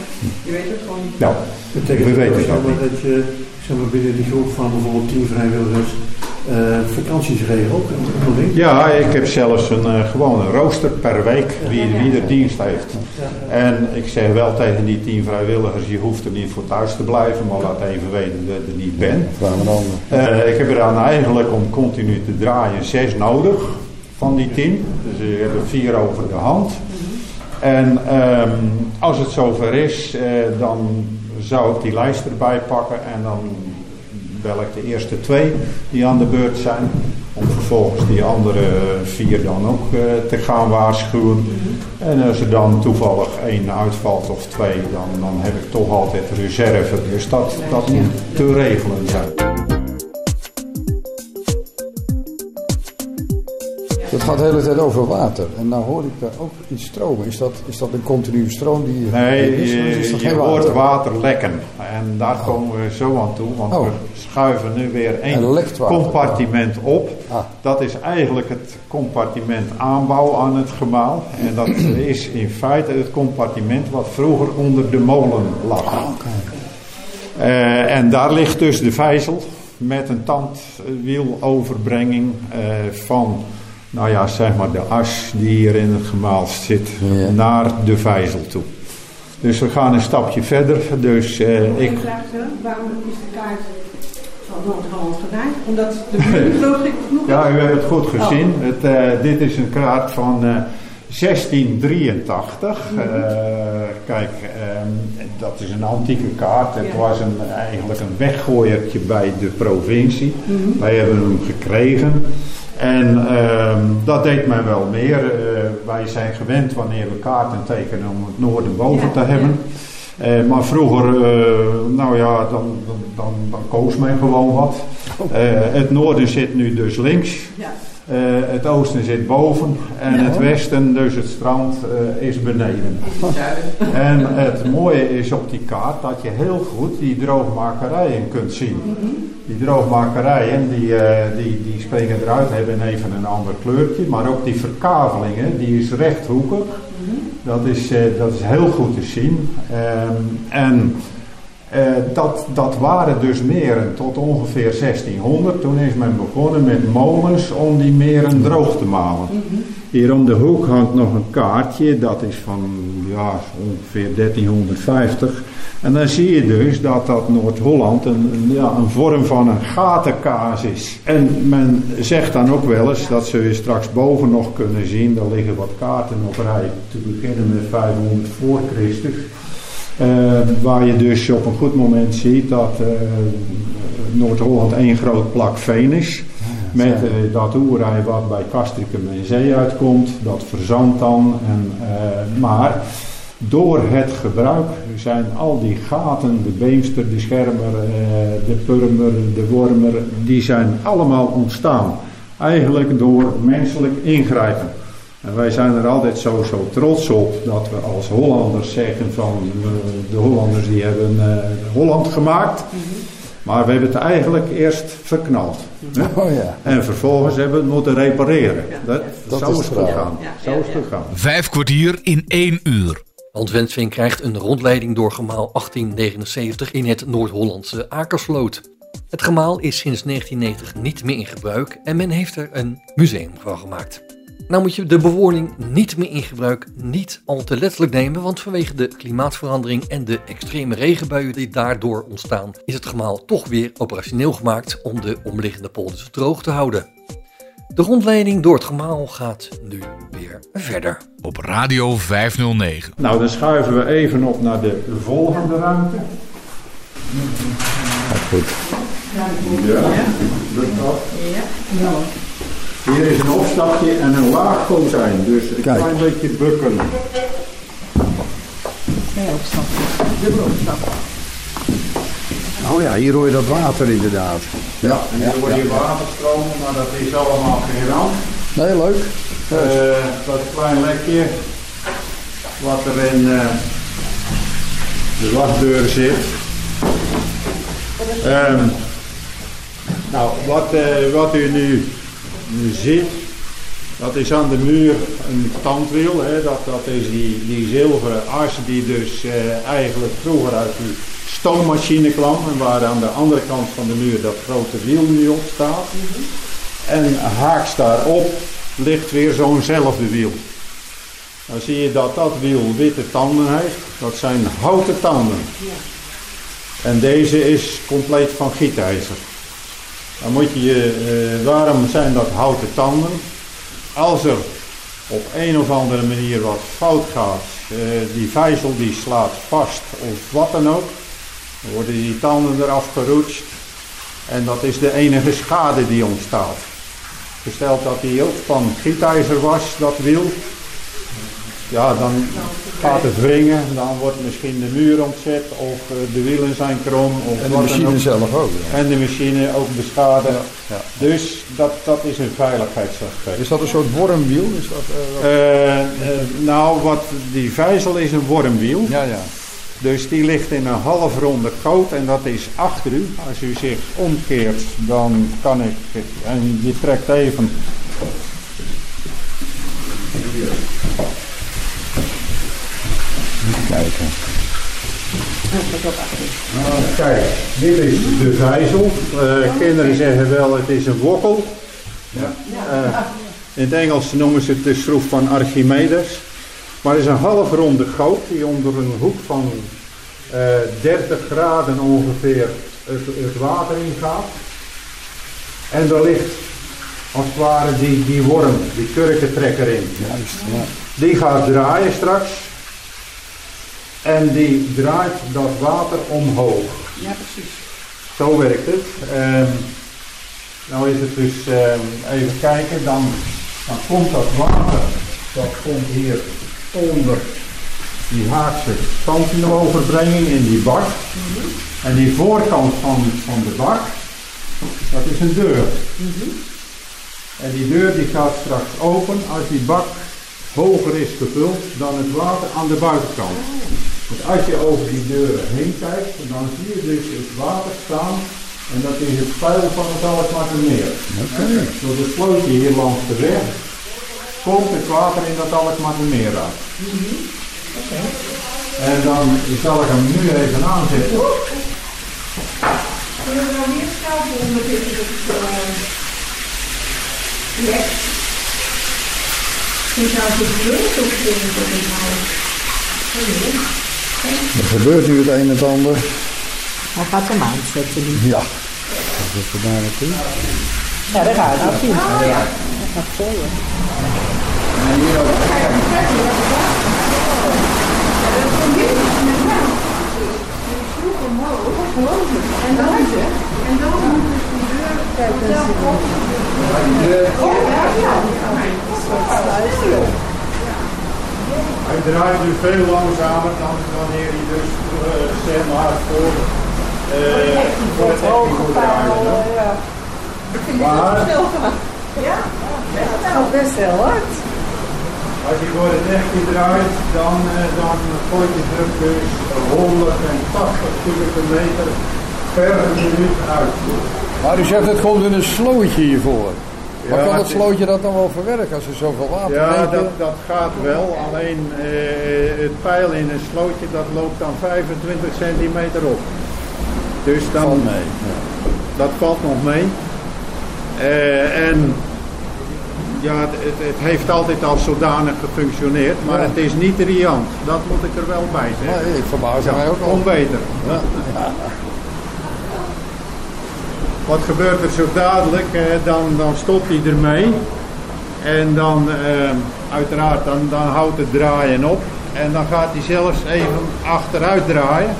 [0.44, 1.14] je weet het gewoon niet.
[1.18, 1.36] Ja,
[1.72, 3.22] betekent we weten dat, dat je
[3.66, 5.90] zeg maar, binnen die groep van bijvoorbeeld tien vrijwilligers
[6.94, 7.88] vakanties regelt?
[8.52, 12.94] Ja, ik heb zelfs een uh, gewone rooster per week wie, wie er dienst heeft.
[13.48, 17.02] En ik zeg wel tegen die tien vrijwilligers, je hoeft er niet voor thuis te
[17.02, 19.28] blijven, maar laat even weten dat ik er niet ben.
[20.12, 23.60] Uh, ik heb er dan eigenlijk om continu te draaien zes nodig
[24.16, 24.84] van die tien.
[25.08, 26.72] Dus we hebben vier over de hand.
[27.60, 27.98] En
[28.40, 30.16] um, als het zover is,
[30.58, 31.04] dan
[31.40, 33.38] zou ik die lijst erbij pakken en dan
[34.42, 35.52] bel ik de eerste twee
[35.90, 36.90] die aan de beurt zijn.
[37.32, 38.60] Om vervolgens die andere
[39.02, 41.44] vier dan ook uh, te gaan waarschuwen.
[41.98, 46.24] En als er dan toevallig één uitvalt of twee, dan, dan heb ik toch altijd
[46.36, 46.94] reserve.
[47.10, 49.49] Dus dat, dat moet te regelen zijn.
[54.20, 55.46] Het gaat de hele tijd over water.
[55.58, 57.26] En nou hoor ik daar ook iets stromen.
[57.26, 59.72] Is dat, is dat een continue stroom die nee, is?
[59.72, 60.50] is dat je, je water?
[60.50, 61.60] hoort water lekken.
[61.78, 62.46] En daar oh.
[62.46, 63.56] komen we zo aan toe.
[63.56, 63.84] Want oh.
[63.84, 67.10] we schuiven nu weer één compartiment op.
[67.28, 67.38] Ah.
[67.60, 71.24] Dat is eigenlijk het compartiment aanbouw aan het gemaal.
[71.46, 75.84] En dat is in feite het compartiment wat vroeger onder de molen lag.
[75.84, 76.32] Ah, okay.
[77.48, 79.42] uh, en daar ligt dus de vijzel
[79.76, 82.58] met een tandwieloverbrenging uh,
[82.92, 83.44] van
[83.90, 87.30] nou ja, zeg maar de as die hier in het gemaal zit, ja.
[87.30, 88.62] naar de vijzel toe.
[89.40, 90.78] Dus we gaan een stapje verder.
[91.00, 92.22] Dus, uh, ik vraag
[92.62, 93.60] waarom is de kaart
[94.48, 95.52] van Noord-Holland gedaan?
[95.66, 98.54] Omdat de buurt groot genoeg Ja, u hebt het goed gezien.
[98.58, 98.64] Oh.
[98.64, 100.56] Het, uh, dit is een kaart van uh,
[101.20, 102.90] 1683.
[102.90, 103.04] Mm -hmm.
[104.06, 104.30] kijk,
[105.38, 106.74] dat is een antieke kaart.
[106.74, 106.98] Het ja.
[106.98, 110.34] was een, eigenlijk een weggooiertje bij de provincie.
[110.44, 110.80] Mm -hmm.
[110.80, 112.24] Wij hebben hem gekregen.
[112.80, 115.22] En uh, dat deed mij wel meer.
[115.24, 119.58] Uh, wij zijn gewend wanneer we kaarten tekenen om het noorden boven ja, te hebben.
[120.16, 120.36] Ja.
[120.36, 124.74] Uh, maar vroeger, uh, nou ja, dan, dan, dan, dan, koos men gewoon wat.
[125.72, 127.36] het noorden zit nu dus links.
[127.54, 127.72] Ja.
[128.50, 131.76] Het oosten zit boven en het westen, dus het strand,
[132.18, 132.98] is beneden.
[133.94, 138.80] en het mooie is op die kaart dat je heel goed die droogmakerijen kunt zien.
[138.84, 139.30] Mm -hmm.
[139.46, 141.02] Die droogmakerijen, die, uh,
[141.36, 144.02] die, die springen eruit, hebben even een ander kleurtje.
[144.08, 146.58] Maar ook die verkavelingen, die is rechthoekig.
[146.58, 147.30] Mm -hmm.
[147.42, 149.48] dat, is, dat is heel goed te zien.
[149.72, 150.94] Um, en
[151.70, 151.82] Eh,
[152.14, 155.60] dat, dat waren dus meren tot ongeveer 1600.
[155.60, 159.28] Toen is men begonnen met molens om die meren droog te malen.
[159.90, 162.70] Hier om de hoek hangt nog een kaartje, dat is van
[163.08, 165.42] ja, ongeveer 1350.
[165.80, 170.64] En dan zie je dus dat dat Noord-Holland een, ja, een vorm van een gatenkaas
[170.64, 170.98] is.
[171.04, 175.14] En men zegt dan ook wel eens, dat zul je straks boven nog kunnen zien,
[175.14, 179.14] daar liggen wat kaarten op rij, te beginnen met 500 voor Christus.
[180.00, 180.06] Uh,
[180.62, 182.86] waar je dus op een goed moment ziet dat uh,
[184.12, 186.24] Noord-Holland één groot plak veen is.
[186.72, 190.10] Met uh, dat oerij wat bij Castricum en Zee uitkomt.
[190.22, 191.34] Dat verzandt dan.
[191.48, 191.72] En,
[192.38, 192.82] maar
[193.38, 197.72] door het gebruik zijn al die gaten, de beemster, de schermer,
[198.46, 199.92] de purmer, de wormer,
[200.24, 201.92] die zijn allemaal ontstaan.
[202.38, 204.68] Eigenlijk door menselijk ingrijpen.
[205.20, 209.52] En wij zijn er altijd zo, zo trots op dat we als Hollanders zeggen van
[210.10, 212.64] de Hollanders die hebben uh, Holland gemaakt.
[213.42, 215.58] Maar we hebben het eigenlijk eerst verknald.
[216.14, 216.56] Oh, ja.
[216.62, 218.64] En vervolgens hebben we het moeten repareren.
[218.84, 220.18] Dat, Dat zo is het gegaan.
[220.44, 221.04] Zo is het gegaan.
[221.12, 223.02] Vijf kwartier in één uur.
[223.32, 228.62] Hans Wensveen krijgt een rondleiding door gemaal 1879 in het Noord-Hollandse Akersloot.
[229.08, 233.30] Het gemaal is sinds 1990 niet meer in gebruik en men heeft er een museum
[233.38, 234.09] van gemaakt.
[234.50, 238.40] Nou moet je de bewoning niet meer in gebruik niet al te letterlijk nemen, want
[238.40, 243.70] vanwege de klimaatverandering en de extreme regenbuien die daardoor ontstaan, is het gemaal toch weer
[243.78, 246.86] operationeel gemaakt om de omliggende polders droog te houden.
[247.68, 250.98] De rondleiding door het gemaal gaat nu weer verder.
[251.20, 252.92] Op Radio 509.
[252.96, 255.96] Nou, dan schuiven we even op naar de volgende ruimte.
[258.28, 258.48] Goed.
[259.14, 259.26] Ja,
[261.82, 262.29] dat?
[262.94, 265.78] Hier is een opstapje en een laag kozijn, dus een Kijk.
[265.78, 266.80] klein beetje bukken.
[272.72, 274.40] Oh ja, hier hoor je dat water inderdaad.
[274.80, 275.54] Ja, En ja, hier ja.
[275.54, 278.12] hier waterstromen, maar dat is allemaal geen ramp.
[278.54, 279.04] Nee, leuk.
[279.48, 281.26] Eh, dat klein lekje
[282.62, 283.46] wat er in eh,
[285.20, 286.16] de wasdeur zit.
[288.24, 288.66] Ehm,
[290.10, 291.88] nou, wat, eh, wat u nu,
[292.50, 293.08] nu ziet,
[294.00, 294.94] dat is aan de muur
[295.28, 296.22] een tandwiel.
[296.22, 296.42] Hè?
[296.42, 300.94] Dat, dat is die, die zilveren as die dus eh, eigenlijk vroeger uit die
[301.26, 302.38] stoommachine kwam.
[302.52, 305.86] En waar aan de andere kant van de muur dat grote wiel nu op staat.
[306.86, 308.32] En haaks daarop
[308.74, 310.32] ligt weer zo'nzelfde wiel.
[311.46, 313.76] Dan zie je dat dat wiel witte tanden heeft.
[313.98, 315.38] Dat zijn houten tanden.
[316.82, 319.16] En deze is compleet van gietijzer.
[320.22, 323.20] Dan moet je, je, eh, waarom zijn dat houten tanden?
[323.92, 324.36] Als er
[325.08, 327.76] op een of andere manier wat fout gaat, eh,
[328.14, 330.88] die vijzel die slaat vast of wat dan ook,
[331.60, 333.42] dan worden die tanden eraf geroetst.
[334.28, 336.56] En dat is de enige schade die ontstaat.
[337.42, 340.32] Gesteld dat die ook van gietijzer was, dat wiel.
[341.70, 342.12] Ja, dan
[342.80, 347.12] gaat het wringen, dan wordt misschien de muur ontzet of eh, de wielen zijn krom.
[347.26, 347.98] Of En de machine ook.
[347.98, 348.50] zelf ook.
[348.72, 348.78] ja.
[348.78, 350.34] En de machine ook beschadigd.
[350.98, 353.38] Dus dat, dat is een veiligheidsaspect.
[353.38, 354.44] Is dat een soort wormwiel?
[354.60, 357.02] Is dat, eh, wat- Eh, nou, wat,
[357.32, 358.86] die vijzel is een wormwiel.
[358.88, 359.18] ja, ja.
[359.78, 363.08] Dus die ligt in een halfronde goot en dat is achter u.
[363.28, 366.02] Als u zich omkeert, dan kan ik.
[366.26, 367.50] En je trekt even.
[373.70, 374.06] Kijken.
[376.54, 377.24] Nou, kijk,
[377.58, 378.90] dit is de vijzel.
[379.12, 381.44] Eh, kinderen zeggen wel, het is een wokkel.
[382.16, 382.98] Eh,
[383.54, 386.20] in het Engels noemen ze het de schroef van Archimedes.
[386.80, 389.52] Maar het is een halfronde goot die onder een hoek van
[390.30, 390.38] eh
[390.80, 392.48] 30 graden ongeveer
[392.84, 394.24] het, het water ingaat.
[395.72, 396.34] En er ligt
[397.12, 399.96] als het ware die, die worm, die kurkentrekker in.
[400.08, 400.62] Juist, ja.
[400.94, 402.30] Die gaat draaien straks.
[404.02, 406.70] En die draait dat water omhoog.
[407.00, 407.52] Ja, precies.
[408.16, 408.84] Zo werkt het.
[409.12, 409.52] Ehm
[410.70, 411.80] nou is het dus, ehm,
[412.12, 413.08] even kijken, dan,
[413.66, 414.80] dan komt dat water,
[415.34, 416.20] dat komt hier
[416.70, 417.18] onder
[418.08, 420.86] die Haagse standeenoverbrenging in die bak.
[421.84, 423.80] En die voorkant van, van de bak,
[424.92, 425.64] dat is een deur.
[427.42, 429.86] En die deur die gaat straks open als die bak
[430.54, 433.38] hoger is gevuld dan het water aan de buitenkant.
[434.08, 438.16] Dus als je over die deuren heen kijkt, dan zie je dus het water staan
[438.74, 440.90] en dat is het vuil van het Alkmaardermeer.
[441.24, 441.46] Oké.
[441.82, 443.42] Door de slootje hier langs de weg
[444.44, 446.58] komt het water in dat Alkmaardermeer uit.
[448.80, 451.18] En dan zal ik hem nu even aanzetten.
[453.24, 453.90] Kunnen we nou meer
[454.46, 454.82] onder dit
[455.26, 455.90] project?
[457.60, 458.00] Misschien zou het gebeurd of dingen tot een
[464.58, 465.96] Er gebeurt nu het een en het ander.
[466.92, 468.28] Hij gaat hem aanzetten nu.
[468.28, 468.38] Ja.
[468.38, 470.08] Dat is er daar naartoe.
[471.12, 471.88] Ja, daar gaat hij.
[472.28, 472.38] Ja,
[472.80, 473.48] dat gaat zo, ja.
[482.68, 483.32] En dan is het.
[483.68, 484.00] En dan
[491.90, 496.32] Hij draait nu veel langzamer dan wanneer hij dus uh, zeg maar voor,
[497.16, 497.60] uh,
[497.96, 498.22] voor het.
[500.56, 501.26] Ik vind dit Maar-.
[502.28, 502.38] Ja,
[502.96, 504.30] Dat gaat best wel hard.
[505.48, 507.96] Als je voor het hekking draait, dan, uh, dan
[508.30, 509.28] gooit je druk dus
[509.70, 511.88] 180 kubieke meter
[512.54, 513.74] per minuut uit.
[514.42, 516.50] Maar u zegt het komt in een slootje hiervoor.
[517.08, 519.76] Maar Ja, kan dat het slootje dat dan wel verwerken als er zoveel water Ja,
[519.80, 519.92] neemt?
[519.92, 521.16] dat, dat gaat wel.
[521.28, 526.18] Alleen eh, het pijl in een slootje dat loopt dan 25 centimeter op.
[527.24, 528.06] Dus dan, Valt mee.
[528.96, 529.84] dat valt nog mee.
[530.98, 531.94] Eh, en
[533.20, 536.44] ja, het, het, heeft altijd als zodanig gefunctioneerd, maar Ja.
[536.46, 537.48] het is niet riant.
[537.66, 539.10] Dat moet ik er wel bij zeggen.
[539.10, 540.08] Nee, ik verbaas mij ook al.
[540.10, 540.58] Kon beter.
[544.30, 545.66] Wat gebeurt er zo dadelijk?
[545.72, 547.54] Eh, dan, dan stopt hij ermee.
[548.44, 552.02] En dan, eh, uiteraard, dan, dan houdt het draaien op.
[552.32, 555.14] En dan gaat hij zelfs even achteruit draaien.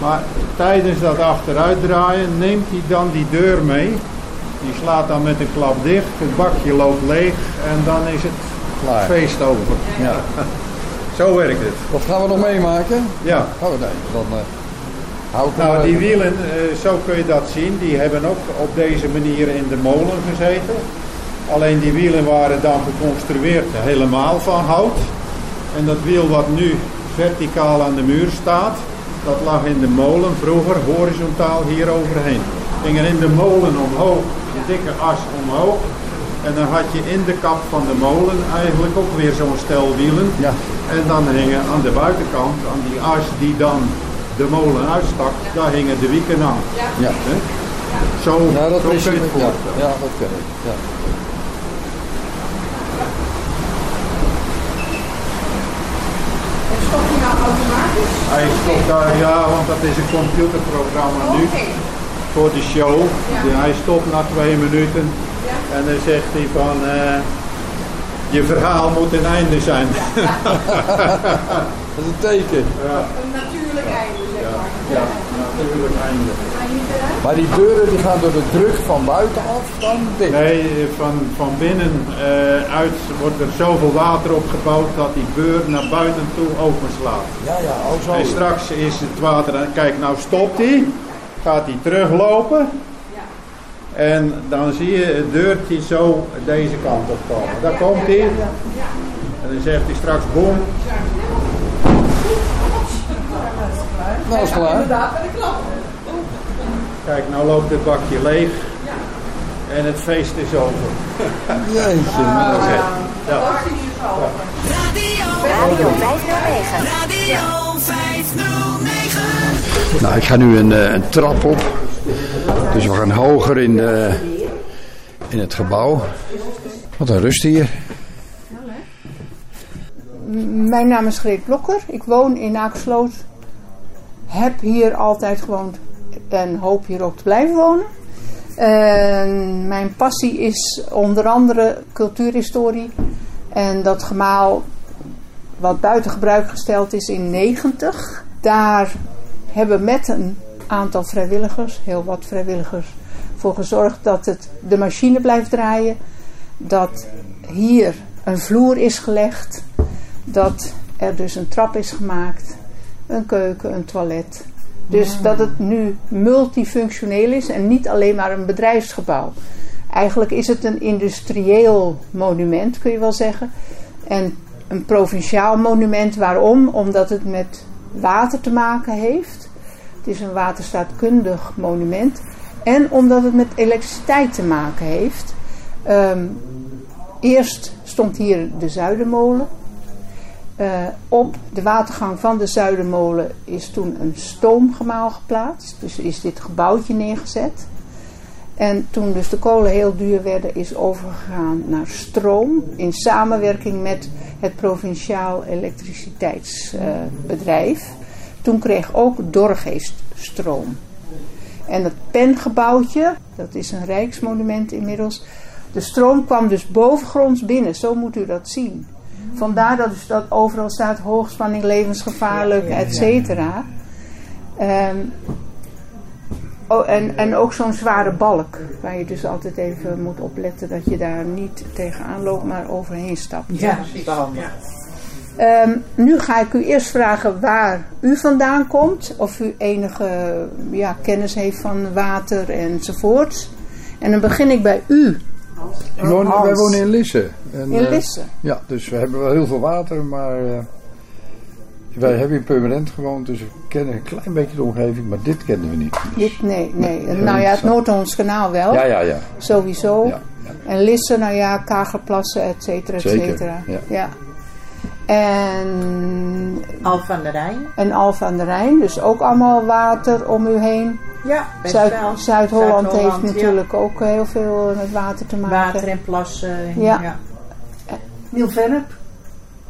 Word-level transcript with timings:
Maar 0.00 0.20
tijdens 0.56 1.00
dat 1.00 1.18
achteruit 1.18 1.76
draaien 1.86 2.38
neemt 2.38 2.66
hij 2.70 2.82
dan 2.88 3.10
die 3.12 3.26
deur 3.30 3.62
mee. 3.62 3.88
Die 4.60 4.74
slaat 4.82 5.08
dan 5.08 5.22
met 5.22 5.40
een 5.40 5.52
klap 5.54 5.76
dicht. 5.82 6.06
Het 6.18 6.36
bakje 6.36 6.72
loopt 6.72 7.06
leeg. 7.06 7.34
En 7.70 7.80
dan 7.84 8.00
is 8.14 8.22
het 8.22 8.38
Klaar. 8.84 9.04
feest 9.04 9.42
over. 9.42 9.74
Ja. 10.00 10.14
Zo 11.18 11.34
werkt 11.34 11.60
het. 11.60 11.74
Wat 11.90 12.02
gaan 12.08 12.22
we 12.22 12.28
nog 12.28 12.40
meemaken? 12.40 13.06
Ja. 13.22 13.46
Gaan 13.60 13.70
we 13.70 13.76
nee, 13.78 13.88
dan 14.12 14.38
eh 14.38 14.57
Nou, 15.32 15.50
nog 15.56 15.82
die 15.82 15.98
wielen, 15.98 16.26
eh, 16.26 16.76
zo 16.82 17.00
kun 17.06 17.16
je 17.16 17.26
dat 17.26 17.48
zien, 17.52 17.78
die 17.80 17.96
hebben 17.96 18.24
ook 18.24 18.42
op 18.58 18.70
deze 18.74 19.08
manier 19.08 19.48
in 19.48 19.66
de 19.68 19.76
molen 19.76 20.18
gezeten. 20.30 20.74
Alleen 21.54 21.80
die 21.80 21.92
wielen 21.92 22.24
waren 22.24 22.62
dan 22.62 22.80
geconstrueerd 22.88 23.66
helemaal 23.72 24.40
van 24.40 24.64
hout. 24.64 24.98
En 25.76 25.84
dat 25.86 25.96
wiel 26.04 26.28
wat 26.28 26.48
nu 26.54 26.74
verticaal 27.14 27.82
aan 27.82 27.94
de 27.94 28.02
muur 28.02 28.28
staat, 28.42 28.76
dat 29.24 29.38
lag 29.44 29.64
in 29.64 29.80
de 29.80 29.88
molen 29.88 30.32
vroeger 30.42 30.76
horizontaal 30.96 31.62
hier 31.68 31.88
overheen. 31.90 32.40
Ging 32.84 32.98
er 32.98 33.04
in 33.04 33.20
de 33.20 33.28
molen 33.28 33.74
omhoog, 33.86 34.24
de 34.54 34.62
dikke 34.72 34.92
as 35.10 35.18
omhoog. 35.42 35.80
En 36.44 36.54
dan 36.54 36.68
had 36.76 36.84
je 36.92 37.10
in 37.14 37.22
de 37.24 37.36
kap 37.44 37.60
van 37.68 37.82
de 37.90 37.96
molen 38.00 38.38
eigenlijk 38.62 38.96
ook 38.96 39.12
weer 39.16 39.32
zo'n 39.32 39.58
stel 39.64 39.88
wielen. 39.96 40.30
Ja. 40.38 40.52
En 40.90 41.02
dan 41.06 41.28
hingen 41.28 41.62
aan 41.72 41.82
de 41.82 41.90
buitenkant, 41.90 42.56
aan 42.72 42.82
die 42.90 43.00
as 43.00 43.24
die 43.38 43.56
dan 43.56 43.80
de 44.40 44.46
molen 44.50 44.88
uitstak, 44.96 45.32
daar 45.54 45.70
hingen 45.78 46.00
de 46.00 46.08
wieken 46.08 46.40
aan. 46.50 46.62
Ja. 47.04 47.10
Hè? 47.28 47.36
Zo, 48.22 48.32
Ja, 48.58 48.68
dat 48.68 48.80
zo 48.80 48.88
kun 48.88 48.98
je 48.98 49.10
het 49.10 49.14
ja, 49.14 49.20
voorstellen. 49.30 49.78
ja, 49.84 49.90
dat 50.02 50.12
ken 50.18 50.30
ik. 50.40 50.46
Ja. 50.68 50.74
En 56.72 56.80
stop 56.88 57.04
je 57.12 57.18
nou 57.26 57.34
automatisch? 57.48 58.14
Hij 58.34 58.46
stopt 58.62 58.86
daar, 58.92 59.10
ja, 59.26 59.36
want 59.54 59.66
dat 59.72 59.82
is 59.90 59.96
een 60.00 60.10
computerprogramma 60.18 61.22
nu 61.36 61.42
Oké. 61.50 61.64
voor 62.34 62.50
de 62.56 62.62
show. 62.72 62.96
Ja. 63.32 63.54
Hij 63.64 63.74
stopt 63.82 64.06
na 64.12 64.20
twee 64.34 64.54
minuten 64.56 65.04
Ja. 65.50 65.56
en 65.76 65.82
dan 65.88 66.00
zegt 66.10 66.30
hij 66.36 66.46
van, 66.58 66.76
eh, 66.96 67.18
je 68.36 68.42
verhaal 68.44 68.88
moet 68.98 69.12
een 69.12 69.26
einde 69.38 69.60
zijn. 69.60 69.88
Dat 71.94 72.06
is 72.06 72.12
een 72.12 72.18
teken. 72.28 72.64
ja, 72.88 72.98
Een 73.22 73.30
natuurlijk 73.40 73.86
einde, 74.02 74.22
zeg 74.34 74.42
ja, 74.96 75.04
natuurlijk 75.60 75.94
einde. 76.08 76.32
Ga 76.56 76.62
je 76.62 76.72
niet 76.72 76.88
eruit? 76.96 77.22
Maar 77.24 77.34
die 77.34 77.48
deuren 77.56 77.88
die 77.88 77.98
gaan 77.98 78.20
door 78.20 78.32
de 78.32 78.46
druk 78.56 78.76
van 78.90 79.04
buitenaf 79.04 79.64
dan 79.78 79.98
dicht. 80.18 80.30
Nee, 80.30 80.88
van, 80.96 81.14
van 81.36 81.52
binnen 81.58 81.92
eh, 82.08 82.76
uit 82.80 82.98
wordt 83.20 83.40
er 83.40 83.52
zoveel 83.56 83.92
water 83.92 84.34
opgebouwd 84.34 84.88
dat 84.96 85.14
die 85.14 85.28
beur 85.34 85.60
naar 85.66 85.88
buiten 85.90 86.26
toe 86.36 86.50
openslaat. 86.66 87.28
Ja, 87.44 87.56
ja, 87.68 87.76
ook 87.92 88.02
zo. 88.02 88.12
En 88.12 88.26
straks 88.26 88.70
is 88.70 88.94
het 89.00 89.20
water, 89.20 89.54
en 89.54 89.72
kijk 89.74 89.98
nou 89.98 90.16
stopt 90.18 90.58
hij, 90.58 90.84
gaat 91.42 91.64
hij 91.64 91.78
teruglopen. 91.82 92.68
En 93.98 94.34
dan 94.48 94.72
zie 94.72 94.90
je 94.90 95.04
het 95.04 95.32
deurtje 95.32 95.82
zo 95.82 96.26
deze 96.44 96.76
kant 96.84 97.10
op 97.10 97.18
komen. 97.28 97.54
Daar 97.62 97.76
komt 97.78 98.06
hij. 98.06 98.20
En 99.42 99.48
dan 99.52 99.62
zegt 99.62 99.82
hij 99.84 99.94
straks 99.94 100.24
boem. 100.34 100.56
Nou 104.28 104.42
is 104.42 104.50
het 104.50 104.58
klaar. 104.58 104.72
Inderdaad, 104.72 105.12
met 105.12 105.22
de 105.22 105.28
klap. 105.38 105.54
Kijk, 107.04 107.24
nou 107.30 107.46
loopt 107.46 107.70
het 107.70 107.84
bakje 107.84 108.22
leeg. 108.22 108.50
En 109.76 109.84
het 109.84 109.96
feest 109.96 110.36
is 110.36 110.54
over. 110.54 110.74
Jeetje. 111.72 112.22
nou. 112.22 112.70
Ja. 112.70 112.82
Radio 114.68 115.24
509. 115.40 116.84
Radio 116.84 117.78
509. 117.78 120.02
Nou, 120.02 120.16
ik 120.16 120.24
ga 120.24 120.36
nu 120.36 120.58
een, 120.58 120.72
eh, 120.72 120.92
een 120.92 121.08
trap 121.08 121.44
op. 121.44 121.62
Dus 122.72 122.86
we 122.86 122.94
gaan 122.94 123.10
hoger 123.10 123.58
in, 123.58 123.80
eh, 123.80 124.14
in 125.28 125.38
het 125.38 125.54
gebouw. 125.54 126.02
Wat 126.96 127.08
een 127.08 127.20
rust 127.20 127.42
hier. 127.42 127.68
Mijn 130.52 130.88
naam 130.88 131.06
is 131.06 131.18
Greet 131.18 131.44
Blokker. 131.44 131.76
Ik 131.86 132.02
woon 132.02 132.36
in 132.36 132.56
Aaksloot. 132.56 133.10
Heb 134.28 134.60
hier 134.60 134.94
altijd 134.94 135.40
gewoond 135.40 135.78
en 136.28 136.56
hoop 136.56 136.86
hier 136.86 137.02
ook 137.02 137.16
te 137.16 137.22
blijven 137.22 137.56
wonen. 137.56 137.86
En 138.56 139.68
mijn 139.68 139.94
passie 139.96 140.38
is 140.38 140.82
onder 140.90 141.26
andere 141.26 141.82
cultuurhistorie. 141.92 142.90
En 143.48 143.82
dat 143.82 144.02
gemaal 144.02 144.62
wat 145.58 145.80
buiten 145.80 146.10
gebruik 146.10 146.48
gesteld 146.48 146.92
is 146.92 147.08
in 147.08 147.30
90. 147.30 148.24
Daar 148.40 148.92
hebben 149.52 149.84
met 149.84 150.08
een 150.08 150.38
aantal 150.66 151.04
vrijwilligers, 151.04 151.80
heel 151.84 152.04
wat 152.04 152.24
vrijwilligers, 152.26 152.94
voor 153.36 153.54
gezorgd 153.54 153.98
dat 154.02 154.26
het, 154.26 154.48
de 154.68 154.78
machine 154.78 155.20
blijft 155.20 155.50
draaien. 155.50 155.96
Dat 156.56 157.06
hier 157.46 157.94
een 158.24 158.38
vloer 158.38 158.76
is 158.76 158.98
gelegd. 158.98 159.64
Dat 160.24 160.72
er 160.96 161.16
dus 161.16 161.34
een 161.34 161.48
trap 161.48 161.76
is 161.76 161.90
gemaakt. 161.90 162.56
Een 163.08 163.26
keuken, 163.26 163.74
een 163.74 163.84
toilet. 163.84 164.44
Dus 164.86 165.20
dat 165.20 165.38
het 165.38 165.58
nu 165.58 165.96
multifunctioneel 166.08 167.32
is 167.32 167.48
en 167.48 167.68
niet 167.68 167.88
alleen 167.88 168.14
maar 168.14 168.32
een 168.32 168.46
bedrijfsgebouw. 168.46 169.32
Eigenlijk 169.92 170.30
is 170.30 170.46
het 170.46 170.64
een 170.64 170.80
industrieel 170.80 171.98
monument, 172.10 172.78
kun 172.78 172.90
je 172.90 172.98
wel 172.98 173.12
zeggen. 173.12 173.50
En 174.06 174.36
een 174.68 174.84
provinciaal 174.84 175.56
monument. 175.56 176.16
Waarom? 176.16 176.68
Omdat 176.68 177.08
het 177.08 177.24
met 177.24 177.64
water 177.92 178.40
te 178.40 178.50
maken 178.50 178.92
heeft. 178.92 179.50
Het 179.98 180.06
is 180.06 180.20
een 180.20 180.32
waterstaatkundig 180.32 181.52
monument. 181.54 182.22
En 182.62 182.90
omdat 182.90 183.22
het 183.22 183.34
met 183.34 183.46
elektriciteit 183.54 184.34
te 184.34 184.42
maken 184.42 184.86
heeft. 184.86 185.34
Ehm, 185.82 186.26
eerst 187.20 187.72
stond 187.82 188.16
hier 188.16 188.50
de 188.58 188.68
Zuidermolen. 188.68 189.48
Eh, 190.58 190.86
op 191.08 191.36
de 191.52 191.62
watergang 191.62 192.20
van 192.20 192.38
de 192.38 192.46
Zuidermolen 192.46 193.30
is 193.44 193.70
toen 193.70 193.96
een 194.00 194.12
stoomgemaal 194.16 195.10
geplaatst. 195.10 195.76
Dus 195.80 195.98
is 195.98 196.20
dit 196.20 196.40
gebouwtje 196.40 196.94
neergezet. 196.94 197.66
En 198.54 198.86
toen 198.90 199.12
dus 199.12 199.28
de 199.28 199.38
kolen 199.38 199.70
heel 199.70 199.96
duur 199.96 200.22
werden, 200.22 200.54
is 200.54 200.74
overgegaan 200.74 201.62
naar 201.66 201.86
stroom. 201.86 202.64
In 202.76 202.92
samenwerking 202.92 203.82
met 203.82 204.10
het 204.40 204.56
provinciaal 204.56 205.44
elektriciteitsbedrijf. 205.44 207.90
toen 208.42 208.58
kreeg 208.58 208.94
ook 208.94 209.32
Dorgeest 209.32 209.94
stroom. 210.14 210.76
En 211.66 211.84
het 211.84 211.94
pengebouwtje, 212.10 213.14
dat 213.34 213.54
is 213.54 213.72
een 213.72 213.84
rijksmonument 213.84 214.72
inmiddels. 214.72 215.24
De 215.72 215.80
stroom 215.80 216.24
kwam 216.24 216.48
dus 216.48 216.66
bovengronds 216.66 217.44
binnen, 217.44 217.74
zo 217.74 217.94
moet 217.94 218.16
u 218.16 218.26
dat 218.26 218.48
zien. 218.48 218.86
Vandaar 219.38 219.76
dat, 219.76 219.90
dus 219.90 220.06
dat 220.06 220.24
overal 220.28 220.70
staat 220.70 220.98
hoogspanning, 220.98 221.62
levensgevaarlijk, 221.62 222.68
et 222.68 222.94
cetera. 222.94 223.64
Ehm, 224.58 224.96
oh, 226.66 226.88
en, 226.88 227.16
en 227.16 227.34
ook 227.34 227.52
zo'n 227.52 227.72
zware 227.72 228.12
balk, 228.12 228.58
waar 228.80 228.98
je 228.98 229.04
dus 229.04 229.24
altijd 229.24 229.56
even 229.56 230.02
moet 230.02 230.20
opletten 230.20 230.68
dat 230.68 230.84
je 230.84 230.96
daar 230.96 231.24
niet 231.24 231.64
tegenaan 231.74 232.22
loopt, 232.22 232.44
maar 232.44 232.70
overheen 232.70 233.16
stapt. 233.16 233.60
Ja, 233.60 233.74
precies. 233.74 234.04
Ja. 234.04 234.50
Ehm, 235.36 235.78
nu 235.94 236.18
ga 236.18 236.40
ik 236.40 236.52
u 236.52 236.64
eerst 236.64 236.90
vragen 236.90 237.40
waar 237.40 237.86
u 238.00 238.16
vandaan 238.16 238.66
komt, 238.66 239.14
of 239.16 239.40
u 239.40 239.54
enige 239.58 240.48
ja, 240.70 240.96
kennis 241.02 241.34
heeft 241.34 241.60
van 241.60 241.92
water 241.92 242.50
enzovoort. 242.50 243.48
En 243.98 244.10
dan 244.10 244.20
begin 244.20 244.50
ik 244.50 244.62
bij 244.62 244.82
u. 244.86 245.18
Ik 245.94 246.04
woon, 246.04 246.42
wij 246.42 246.54
wonen 246.54 246.78
in 246.78 246.86
Lisse. 246.88 247.28
En, 247.52 247.72
In 247.72 247.84
eh, 247.84 247.90
Lisse. 247.90 248.20
ja, 248.40 248.60
dus 248.66 248.88
we 248.88 248.96
hebben 248.96 249.20
wel 249.20 249.30
heel 249.32 249.46
veel 249.46 249.60
water, 249.60 250.04
maar 250.04 250.44
eh, 250.46 250.58
wij 251.94 252.12
hebben 252.16 252.36
in 252.36 252.44
Purmerend 252.44 252.90
gewoond, 252.90 253.26
dus 253.26 253.38
we 253.40 253.46
kennen 253.68 253.94
een 253.94 254.02
klein 254.02 254.32
beetje 254.32 254.56
de 254.56 254.62
omgeving, 254.62 255.08
maar 255.08 255.18
dit 255.22 255.44
kenden 255.44 255.70
we 255.70 255.76
niet. 255.76 255.96
Dit, 256.16 256.42
nee, 256.42 256.72
nee. 256.74 257.06
Nou 257.06 257.40
ja, 257.40 257.50
het. 257.50 257.62
Noord-Hollands 257.62 258.16
kanaal 258.16 258.50
wel. 258.50 258.72
Ja, 258.74 258.84
ja, 258.84 259.00
ja. 259.00 259.18
Sowieso. 259.38 260.06
Ja, 260.06 260.20
En 260.66 260.82
Lisse, 260.82 261.16
nou 261.18 261.34
ja, 261.34 261.58
Kagerplassen, 261.58 262.42
et 262.42 262.62
cetera, 262.64 262.96
et 262.96 263.02
Zeker, 263.02 263.26
cetera. 263.26 263.62
ja. 263.88 264.08
En, 265.08 266.64
Al 266.82 266.98
van 266.98 267.22
de 267.22 267.30
Rijn. 267.30 267.56
en 267.76 267.92
Alphen 267.92 268.26
aan 268.26 268.36
de 268.36 268.44
Rijn, 268.44 268.80
dus 268.80 269.00
ook 269.00 269.20
allemaal 269.20 269.64
water 269.64 270.28
om 270.30 270.46
u 270.46 270.58
heen. 270.58 270.98
Ja, 271.24 271.44
best 271.62 271.74
Zuid- 271.74 272.00
wel. 272.00 272.16
Zuid-Holland 272.16 272.72
heeft 272.92 272.92
Zuid-Holland, 272.92 273.22
ja. 273.22 273.32
natuurlijk 273.34 273.74
ook 273.74 274.00
heel 274.00 274.26
veel 274.26 274.72
met 274.76 274.92
water 274.92 275.26
te 275.26 275.36
maken. 275.36 275.72
Water 275.72 275.88
en 275.88 276.02
plassen. 276.04 276.80
Ja. 276.80 277.00
ja. 277.02 277.16
Nieuw-Vennep, 278.30 278.84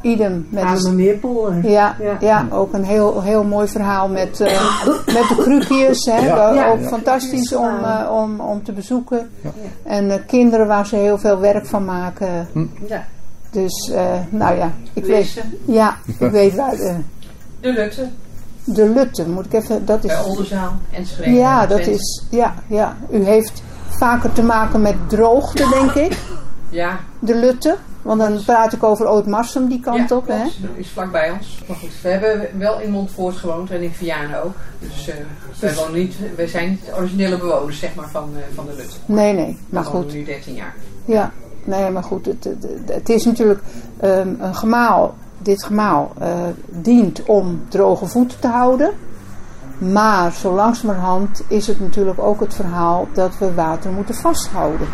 Idem. 0.01 0.47
Met 0.51 0.63
de- 0.83 1.61
ja, 1.63 1.97
Ja. 2.01 2.17
ja. 2.21 2.47
ook 2.51 2.73
een 2.73 2.85
heel, 2.85 3.23
heel 3.23 3.45
mooi 3.45 3.69
verhaal 3.69 4.09
met, 4.09 4.41
eh, 4.41 4.79
met 5.17 5.29
de 5.29 5.37
krukjes. 5.39 6.05
Hè, 6.05 6.19
Ja. 6.27 6.69
Ook 6.71 6.83
fantastisch 6.83 7.55
om, 7.55 7.85
eh, 7.85 8.11
om, 8.13 8.41
om 8.41 8.63
te 8.65 8.73
bezoeken. 8.73 9.31
En 9.83 10.25
kinderen 10.27 10.67
waar 10.67 10.87
ze 10.87 10.97
heel 10.97 11.19
veel 11.19 11.39
werk 11.39 11.67
van 11.67 11.85
maken. 11.85 12.49
Ja. 12.89 13.05
Dus, 13.51 13.91
eh, 13.91 14.15
nou 14.31 14.57
ja, 14.57 14.73
ik 14.93 15.05
weet, 15.05 15.43
ja, 15.65 15.97
ik 16.19 16.31
weet 16.31 16.55
waar. 16.55 16.73
eh, 16.73 16.95
De 17.61 17.73
Lutte, 17.73 18.09
de 18.65 18.89
Lutte, 18.89 19.29
moet 19.29 19.45
ik 19.45 19.53
even, 19.53 19.87
dat 19.87 20.05
is... 20.05 20.11
bij 20.11 20.23
Oldenzaal 20.25 20.73
en 20.91 21.07
Schreven. 21.07 21.35
Ja, 21.35 21.67
dat 21.67 21.87
is, 21.87 22.23
ja, 22.31 22.55
ja. 22.67 22.97
U 23.11 23.25
heeft 23.25 23.63
vaker 23.89 24.33
te 24.33 24.43
maken 24.43 24.83
met 24.83 24.95
droogte, 25.09 25.69
denk 25.71 25.93
ik. 26.11 26.19
Ja, 26.69 27.01
De 27.19 27.35
Lutte. 27.35 27.77
Want 28.03 28.21
dan 28.21 28.45
praat 28.45 28.73
ik 28.73 28.83
over 28.83 29.07
Oud-Marsum 29.07 29.69
die 29.69 29.81
kant 29.81 30.09
ja, 30.09 30.17
op, 30.17 30.27
hè? 30.27 30.41
klopt. 30.41 30.63
Dat 30.63 30.71
is 30.77 30.89
vlakbij 30.91 31.31
ons. 31.31 31.63
Maar 31.69 31.77
goed, 31.77 31.91
we 32.03 32.09
hebben 32.09 32.49
wel 32.59 32.81
in 32.81 32.91
Montvoort 32.91 33.37
gewoond 33.37 33.71
en 33.71 33.83
in 33.83 33.91
Vianen 33.93 34.45
ook. 34.45 34.55
Dus 34.81 35.09
eh, 35.09 35.15
wij, 35.61 35.75
wonen 35.75 35.95
niet, 35.95 36.15
wij 36.37 36.47
zijn 36.47 36.71
niet 36.71 36.85
de 36.87 36.95
originele 36.97 37.39
bewoners 37.39 37.79
zeg 37.79 37.95
maar, 37.95 38.09
van, 38.09 38.31
eh, 38.37 38.43
van 38.55 38.67
de 38.67 38.75
Lutte. 38.77 38.97
Nee, 39.07 39.33
nee, 39.33 39.59
maar 39.69 39.83
We 39.83 39.89
goed. 39.89 40.13
nu 40.13 40.25
13 40.25 40.55
jaar. 40.55 40.75
Ja, 41.05 41.33
nee, 41.69 41.91
maar 41.91 42.03
goed. 42.03 42.27
Het, 42.27 42.45
het, 42.45 42.67
het 42.87 43.09
is 43.09 43.25
natuurlijk 43.25 43.61
ehm, 44.01 44.29
een 44.39 44.55
gemaal. 44.55 45.15
Dit 45.39 45.65
gemaal 45.65 46.13
eh, 46.19 46.31
dient 46.67 47.23
om 47.25 47.61
droge 47.69 48.07
voeten 48.07 48.41
te 48.41 48.49
houden. 48.49 48.91
Maar 49.79 50.33
zo 50.33 50.55
langzamerhand 50.55 51.43
is 51.49 51.67
het 51.67 51.81
natuurlijk 51.81 52.19
ook 52.19 52.41
het 52.41 52.55
verhaal 52.55 53.09
dat 53.13 53.39
we 53.39 53.55
water 53.55 53.93
moeten 53.93 54.15
vasthouden. 54.15 54.87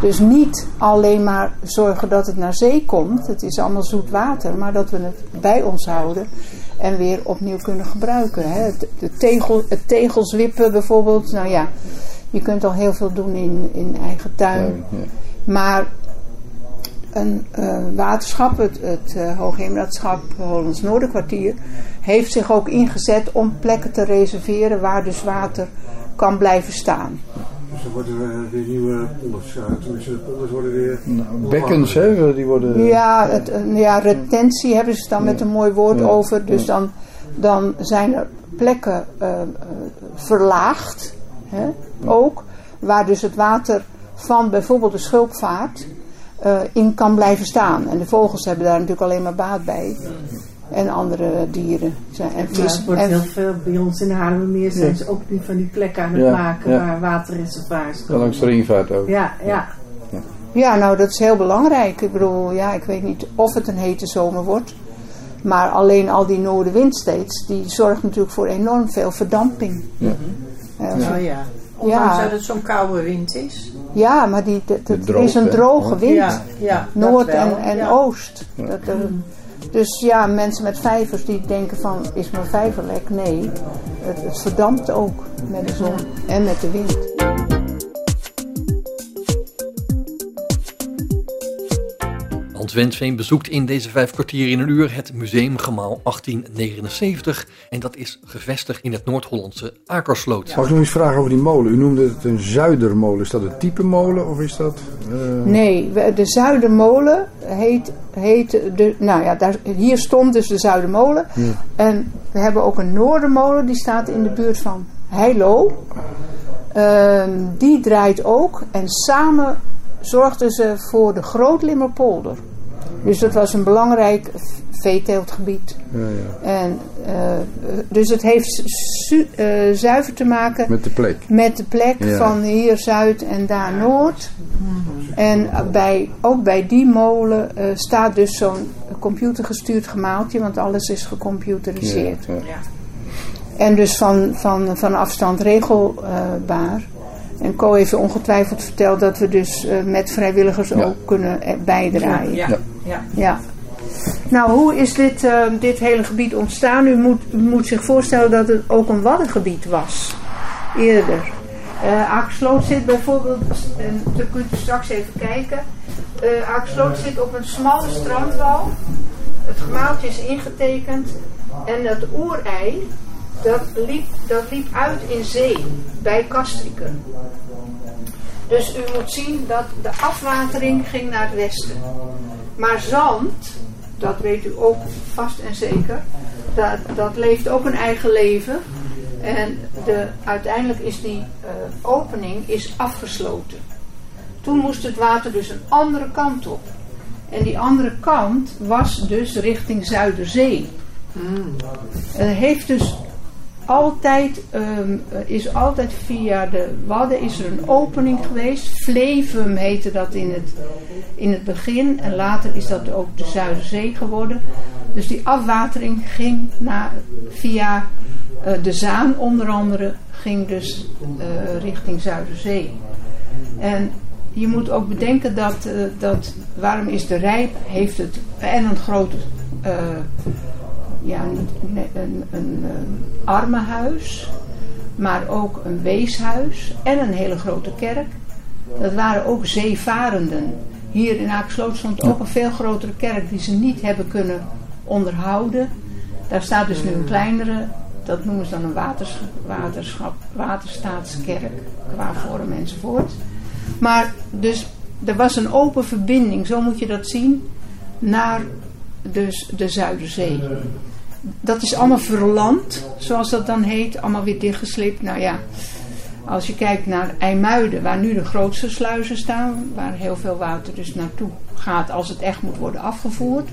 Dus 0.00 0.18
niet 0.18 0.66
alleen 0.78 1.24
maar 1.24 1.56
zorgen 1.62 2.08
dat 2.08 2.26
het 2.26 2.36
naar 2.36 2.54
zee 2.54 2.84
komt. 2.84 3.26
Het 3.26 3.42
is 3.42 3.58
allemaal 3.58 3.84
zoet 3.84 4.10
water. 4.10 4.54
Maar 4.54 4.72
dat 4.72 4.90
we 4.90 4.98
het 4.98 5.40
bij 5.40 5.62
ons 5.62 5.86
houden. 5.86 6.26
En 6.78 6.96
weer 6.96 7.20
opnieuw 7.22 7.58
kunnen 7.62 7.86
gebruiken. 7.86 8.52
Hè. 8.52 8.60
Het, 8.60 8.86
de 8.98 9.10
tegel, 9.10 9.62
het 9.68 9.88
tegelswippen 9.88 10.72
bijvoorbeeld. 10.72 11.32
Nou 11.32 11.48
ja, 11.48 11.68
je 12.30 12.40
kunt 12.40 12.64
al 12.64 12.72
heel 12.72 12.92
veel 12.92 13.12
doen 13.12 13.34
in, 13.34 13.70
in 13.72 13.96
eigen 14.04 14.32
tuin. 14.34 14.84
Ja, 14.90 14.98
ja. 14.98 15.04
Maar 15.44 15.86
een 17.14 17.46
eh, 17.50 17.78
waterschap, 17.94 18.58
het, 18.58 18.78
het 18.82 19.14
eh, 19.16 19.38
Hoogheemraadschap 19.38 20.22
Hollands 20.36 20.82
Noorderkwartier, 20.82 21.54
heeft 22.00 22.32
zich 22.32 22.52
ook 22.52 22.68
ingezet 22.68 23.32
om 23.32 23.52
plekken 23.60 23.92
te 23.92 24.04
reserveren 24.04 24.80
waar 24.80 25.04
dus 25.04 25.24
water 25.24 25.66
kan 26.16 26.38
blijven 26.38 26.72
staan. 26.72 27.20
Dus 27.72 27.84
er 27.84 27.90
worden 27.90 28.14
eh, 28.22 28.38
weer 28.50 28.66
nieuwe 28.66 29.06
polders. 29.20 29.54
Ja, 29.54 29.60
tenminste, 29.82 30.10
de 30.10 30.16
polders 30.16 30.50
worden 30.50 30.72
weer... 30.72 30.98
Nou, 31.04 31.48
bekkens, 31.48 31.94
hè, 31.94 32.34
die 32.34 32.44
worden... 32.46 32.84
Ja, 32.84 33.28
het, 33.28 33.52
ja, 33.74 33.98
retentie 33.98 34.74
hebben 34.74 34.94
ze 34.94 35.08
dan 35.08 35.24
met 35.24 35.40
een 35.40 35.48
mooi 35.48 35.72
woord 35.72 35.98
Ja. 35.98 36.04
over. 36.04 36.44
Dus 36.44 36.66
dan, 36.66 36.90
dan 37.34 37.74
zijn 37.78 38.14
er 38.14 38.26
plekken 38.56 39.04
verlaagd, 40.14 41.14
hè, 41.46 41.68
ook, 42.04 42.44
waar 42.78 43.06
dus 43.06 43.22
het 43.22 43.34
water 43.34 43.84
van 44.14 44.50
bijvoorbeeld 44.50 44.92
de 44.92 44.98
schulpvaart 44.98 45.86
eh, 46.38 46.60
in 46.72 46.94
kan 46.94 47.14
blijven 47.14 47.46
staan. 47.46 47.88
En 47.88 47.98
de 47.98 48.06
vogels 48.06 48.44
hebben 48.44 48.64
daar 48.64 48.74
natuurlijk 48.74 49.02
alleen 49.02 49.22
maar 49.22 49.34
baat 49.34 49.64
bij. 49.64 49.96
En 50.70 50.88
andere 50.88 51.46
dieren. 51.50 51.94
Zijn- 52.10 52.28
En 52.30 52.36
Maar 52.36 52.54
vis. 52.54 52.76
het 52.76 52.84
wordt 52.84 53.00
en, 53.00 53.08
heel 53.08 53.18
veel 53.20 53.52
bij 53.64 53.76
ons 53.78 54.00
in 54.00 54.08
de 54.08 54.14
Haarlemmermeer 54.14 54.72
zijn 54.72 54.88
Ja. 54.90 54.94
ze 54.96 55.08
ook 55.10 55.20
nu 55.28 55.40
van 55.44 55.56
die 55.56 55.66
plekken 55.66 56.02
aan 56.04 56.12
het 56.14 56.22
Ja, 56.22 56.30
maken 56.30 56.70
ja. 56.72 56.78
waar 56.78 57.00
waterreservoirs 57.00 58.04
Ja, 58.08 58.16
langs 58.16 58.38
de 58.40 58.46
ringvaart 58.46 58.90
ook. 58.92 59.08
Ja, 59.08 59.32
ja. 59.44 59.66
Ja, 60.52 60.76
nou 60.76 60.96
dat 60.96 61.08
is 61.10 61.18
heel 61.18 61.36
belangrijk. 61.36 62.00
Ik 62.00 62.12
bedoel, 62.12 62.52
ja, 62.52 62.72
ik 62.72 62.84
weet 62.84 63.02
niet 63.02 63.26
of 63.34 63.54
het 63.54 63.68
een 63.68 63.76
hete 63.76 64.06
zomer 64.06 64.42
wordt. 64.44 64.74
Maar 65.42 65.68
alleen 65.70 66.08
al 66.08 66.26
die 66.26 66.38
noordenwind 66.38 66.96
steeds, 66.96 67.46
die 67.46 67.68
zorgt 67.68 68.02
natuurlijk 68.02 68.30
voor 68.32 68.46
enorm 68.46 68.90
veel 68.92 69.10
verdamping. 69.10 69.84
Ja. 69.98 70.12
Eh, 70.78 70.92
Oh 70.92 71.16
je- 71.16 71.22
ja. 71.22 71.42
Ondanks 71.84 72.16
Ja. 72.16 72.22
dat 72.22 72.30
het 72.30 72.42
zo'n 72.42 72.62
koude 72.62 73.02
wind 73.02 73.34
is. 73.34 73.72
ja, 73.92 74.26
maar 74.26 74.44
die, 74.44 74.62
is 75.14 75.34
een 75.34 75.48
droge 75.50 75.96
wind. 75.98 76.14
Ja, 76.14 76.42
ja, 76.58 76.88
dat 76.92 77.10
Noord 77.10 77.26
wel, 77.26 77.36
en, 77.36 77.56
en 77.58 77.76
ja. 77.76 77.88
oost. 77.90 78.44
Dat 78.54 78.78
er- 78.86 79.10
dus 79.70 80.00
ja, 80.00 80.26
mensen 80.26 80.64
met 80.64 80.78
vijvers 80.78 81.24
die 81.24 81.40
denken 81.46 81.76
van, 81.76 82.06
is 82.14 82.30
mijn 82.30 82.44
vijver 82.46 82.84
lek? 82.84 83.10
Nee, 83.10 83.50
het, 84.00 84.22
het 84.22 84.38
verdampt 84.40 84.90
ook 84.90 85.22
met 85.50 85.68
de 85.68 85.74
zon 85.74 85.94
en 86.28 86.44
met 86.44 86.60
de 86.60 86.70
wind. 86.70 86.96
Wensveen 92.74 93.16
bezoekt 93.16 93.48
in 93.48 93.66
deze 93.66 93.90
vijf 93.90 94.10
kwartier 94.10 94.50
in 94.50 94.60
een 94.60 94.68
uur 94.68 94.94
het 94.94 95.12
Museumgemaal 95.14 96.00
1879. 96.02 97.46
En 97.70 97.80
dat 97.80 97.96
is 97.96 98.20
gevestigd 98.24 98.82
in 98.82 98.92
het 98.92 99.04
Noord-Hollandse 99.04 99.74
Akersloot. 99.86 100.56
Mag 100.56 100.64
ik 100.64 100.70
nog 100.70 100.78
eens 100.80 100.90
vragen 100.90 101.16
over 101.18 101.30
die 101.30 101.38
molen? 101.38 101.72
U 101.72 101.76
noemde 101.76 102.02
het 102.02 102.24
een 102.24 102.38
zuidermolen. 102.38 103.20
Is 103.20 103.30
dat 103.30 103.42
een 103.42 103.58
type 103.58 103.84
molen 103.84 104.28
of 104.28 104.40
is 104.40 104.56
dat... 104.56 104.78
eh, 105.10 105.44
Nee, 105.44 105.92
de 106.14 106.26
Zuidermolen 106.26 107.28
heet, 107.44 107.92
heet 108.12 108.50
de, 108.50 108.94
nou 108.98 109.22
ja, 109.24 109.34
daar, 109.34 109.54
hier 109.76 109.98
stond 109.98 110.32
dus 110.32 110.46
de 110.48 110.58
Zuidermolen. 110.58 111.26
En 111.76 112.12
we 112.32 112.38
hebben 112.38 112.62
ook 112.62 112.78
een 112.78 112.92
Noordermolen, 112.92 113.66
die 113.66 113.76
staat 113.76 114.08
in 114.08 114.22
de 114.22 114.30
buurt 114.30 114.58
van 114.58 114.86
Heilo. 115.08 115.84
Ehm, 116.72 117.30
die 117.58 117.80
draait 117.80 118.24
ook 118.24 118.62
en 118.70 118.88
samen 118.88 119.60
zorgden 120.00 120.50
ze 120.50 120.74
voor 120.90 121.14
de 121.14 121.22
Grootlimmerpolder. 121.22 122.36
Dus 123.04 123.18
dat 123.18 123.32
was 123.32 123.52
een 123.54 123.64
belangrijk 123.64 124.30
veeteeltgebied. 124.70 125.76
ja, 125.90 125.98
ja. 126.00 126.48
En, 126.62 126.78
eh, 127.06 127.12
dus 127.88 128.08
het 128.08 128.22
heeft 128.22 128.62
su- 128.64 129.28
eh, 129.36 129.46
zuiver 129.72 130.12
te 130.14 130.24
maken 130.24 130.66
Met 130.68 130.84
de 130.84 130.90
plek. 130.90 131.16
met 131.28 131.56
de 131.56 131.64
plek 131.64 131.94
Ja. 132.04 132.16
van 132.16 132.42
hier 132.42 132.78
Zuid 132.78 133.24
en 133.24 133.46
daar 133.46 133.72
Noord. 133.72 134.30
En 135.14 135.50
bij, 135.72 136.10
ook 136.20 136.42
bij 136.42 136.66
die 136.66 136.86
molen 136.86 137.56
eh, 137.56 137.64
staat 137.74 138.14
dus 138.14 138.36
zo'n 138.36 138.70
computergestuurd 138.98 139.86
gemaaltje, 139.86 140.40
want 140.40 140.58
alles 140.58 140.88
is 140.88 141.02
gecomputeriseerd. 141.04 142.24
Ja, 142.24 142.34
ja. 142.34 142.40
Ja. 142.46 142.58
En 143.64 143.74
dus 143.74 143.96
van, 143.96 144.30
van, 144.34 144.76
van 144.76 144.94
afstand 144.94 145.40
regelbaar. 145.40 146.82
En 147.40 147.56
Co 147.56 147.72
heeft 147.72 147.94
ongetwijfeld 147.94 148.62
verteld 148.62 149.00
dat 149.00 149.18
we 149.18 149.28
dus 149.28 149.66
eh, 149.66 149.82
met 149.84 150.10
vrijwilligers 150.10 150.68
Ja. 150.68 150.84
ook 150.84 150.96
kunnen 151.04 151.42
eh, 151.42 151.54
bijdragen. 151.64 152.34
Ja, 152.34 152.48
Ja. 152.48 152.58
ja. 152.84 153.02
Ja. 153.14 153.40
Nou, 154.28 154.50
hoe 154.50 154.76
is 154.76 154.94
dit, 154.94 155.24
eh, 155.24 155.42
dit 155.60 155.78
hele 155.78 156.04
gebied 156.04 156.34
ontstaan? 156.34 156.86
U 156.86 156.96
moet, 156.96 157.22
u 157.32 157.36
moet 157.36 157.66
zich 157.66 157.84
voorstellen 157.84 158.30
dat 158.30 158.48
het 158.48 158.62
ook 158.66 158.88
een 158.88 159.02
waddengebied 159.02 159.64
was. 159.66 160.14
Eerder. 160.78 161.32
Uh, 161.84 162.12
Akersloot 162.12 162.64
zit 162.64 162.86
bijvoorbeeld, 162.86 163.42
en 163.78 164.02
dan 164.16 164.26
kunt 164.32 164.52
u 164.52 164.56
straks 164.56 164.88
even 164.88 165.12
kijken. 165.18 165.58
Uh, 166.22 166.54
Akersloot 166.56 166.98
zit 166.98 167.20
op 167.20 167.34
een 167.34 167.44
smalle 167.44 167.88
strandwal. 167.90 168.70
Het 169.44 169.56
gemaaltje 169.60 170.08
is 170.08 170.18
ingetekend. 170.26 171.08
En 171.66 171.82
dat 171.84 172.08
oerei, 172.18 172.88
dat 173.44 173.62
liep, 173.86 174.06
dat 174.26 174.42
liep 174.50 174.74
uit 174.74 175.00
in 175.08 175.24
zee, 175.24 175.56
bij 176.02 176.26
Castricum. 176.28 177.02
Dus 178.48 178.76
u 178.76 178.82
moet 178.96 179.10
zien 179.10 179.44
dat 179.48 179.64
de 179.82 179.88
afwatering 179.88 180.88
ging 180.88 181.10
naar 181.10 181.26
het 181.26 181.34
westen. 181.34 181.76
Maar 182.56 182.80
zand, 182.80 183.50
dat 183.98 184.18
weet 184.18 184.44
u 184.44 184.52
ook 184.56 184.76
vast 185.12 185.38
en 185.38 185.54
zeker, 185.54 186.02
dat, 186.54 186.78
dat 186.96 187.16
leeft 187.16 187.48
ook 187.48 187.64
een 187.64 187.74
eigen 187.74 188.12
leven. 188.12 188.62
En 189.20 189.58
de, 189.84 190.06
uiteindelijk 190.24 190.80
is 190.80 191.00
die 191.00 191.18
uh, 191.18 191.26
opening 191.82 192.48
is 192.48 192.72
afgesloten. 192.76 193.58
Toen 194.40 194.58
moest 194.58 194.82
het 194.82 194.96
water 194.96 195.32
dus 195.32 195.48
een 195.48 195.62
andere 195.68 196.10
kant 196.10 196.46
op. 196.46 196.60
En 197.30 197.44
die 197.44 197.58
andere 197.58 197.92
kant 198.00 198.50
was 198.58 199.08
dus 199.08 199.36
richting 199.36 199.86
Zuiderzee. 199.86 200.68
Mm. 201.12 201.56
heeft 202.16 202.66
dus 202.66 202.94
altijd, 203.66 204.40
um, 204.54 205.02
is 205.26 205.54
altijd 205.54 205.92
via 206.04 206.46
de 206.46 206.74
Wadden 206.86 207.20
is 207.20 207.38
er 207.38 207.46
een 207.46 207.68
opening 207.68 208.26
geweest. 208.26 208.68
Flevum 208.68 209.56
heette 209.56 209.92
dat 209.92 210.14
in 210.14 210.32
het, 210.32 210.54
in 211.14 211.32
het 211.32 211.44
begin. 211.44 212.00
En 212.00 212.14
later 212.14 212.56
is 212.56 212.66
dat 212.66 212.92
ook 212.92 213.08
de 213.16 213.24
Zuiderzee 213.24 213.94
geworden. 213.94 214.40
Dus 214.94 215.06
die 215.06 215.20
afwatering 215.24 216.02
ging 216.06 216.48
naar, 216.58 216.92
via 217.28 217.86
uh, 218.46 218.52
de 218.62 218.72
Zaan 218.72 219.18
onder 219.18 219.48
andere, 219.48 219.94
ging 220.10 220.48
dus 220.48 220.88
uh, 221.18 221.62
richting 221.62 222.00
Zuiderzee. 222.00 222.72
En 223.58 223.90
je 224.32 224.46
moet 224.46 224.70
ook 224.70 224.88
bedenken 224.88 225.34
dat, 225.34 225.68
dat 225.98 226.34
waarom 226.54 226.88
is 226.88 227.06
de 227.06 227.16
Rijp, 227.16 227.50
heeft 227.66 227.98
het 227.98 228.18
en 228.38 228.64
een 228.64 228.76
grote 228.76 229.16
ja, 231.04 231.22
een, 231.22 231.48
een, 231.94 232.24
een, 232.30 232.64
armenhuis, 233.24 234.30
maar 234.94 235.28
ook 235.28 235.60
een 235.64 235.82
weeshuis 235.82 236.74
en 236.84 236.98
een 236.98 237.12
hele 237.12 237.38
grote 237.38 237.72
kerk. 237.76 238.06
Dat 238.80 238.94
waren 238.94 239.26
ook 239.26 239.46
zeevarenden. 239.46 240.54
Hier 240.90 241.20
in 241.20 241.28
Aaksloot 241.28 241.76
stond 241.76 242.02
ook 242.02 242.20
een 242.20 242.26
veel 242.26 242.50
grotere 242.50 242.92
kerk 242.96 243.30
die 243.30 243.38
ze 243.38 243.52
niet 243.52 243.82
hebben 243.82 244.08
kunnen 244.08 244.46
onderhouden. 244.84 245.68
Daar 246.28 246.42
staat 246.42 246.66
dus 246.66 246.82
nu 246.82 246.90
een 246.90 247.04
kleinere, 247.04 247.66
dat 248.04 248.24
noemen 248.24 248.44
ze 248.44 248.50
dan 248.50 248.64
een 248.64 248.72
waters, 248.72 249.20
waterschap, 249.46 250.14
waterstaatskerk 250.32 251.62
qua 251.94 252.12
vorm 252.14 252.52
enzovoort. 252.52 253.12
Maar 253.78 254.14
dus 254.30 254.66
er 255.04 255.16
was 255.16 255.36
een 255.36 255.52
open 255.52 255.84
verbinding, 255.84 256.46
zo 256.46 256.60
moet 256.60 256.78
je 256.78 256.86
dat 256.86 257.08
zien, 257.08 257.48
naar 257.98 258.40
dus 259.02 259.50
de 259.56 259.68
Zuiderzee 259.68 260.40
dat 261.40 261.62
is 261.62 261.74
allemaal 261.74 261.98
verland, 261.98 262.84
zoals 262.98 263.30
dat 263.30 263.46
dan 263.46 263.62
heet, 263.62 264.00
allemaal 264.00 264.24
weer 264.24 264.40
dichtgeslipt. 264.40 265.02
Nou 265.02 265.20
ja, 265.20 265.38
als 266.24 266.46
je 266.46 266.54
kijkt 266.54 266.86
naar 266.86 267.14
IJmuiden, 267.18 267.82
waar 267.82 267.98
nu 267.98 268.14
de 268.14 268.24
grootste 268.24 268.70
sluizen 268.70 269.16
staan, 269.16 269.72
waar 269.74 269.94
heel 269.94 270.16
veel 270.16 270.36
water 270.36 270.74
dus 270.74 270.94
naartoe 270.94 271.30
gaat 271.54 271.90
als 271.90 272.08
het 272.08 272.18
echt 272.18 272.42
moet 272.42 272.56
worden 272.56 272.80
afgevoerd. 272.80 273.48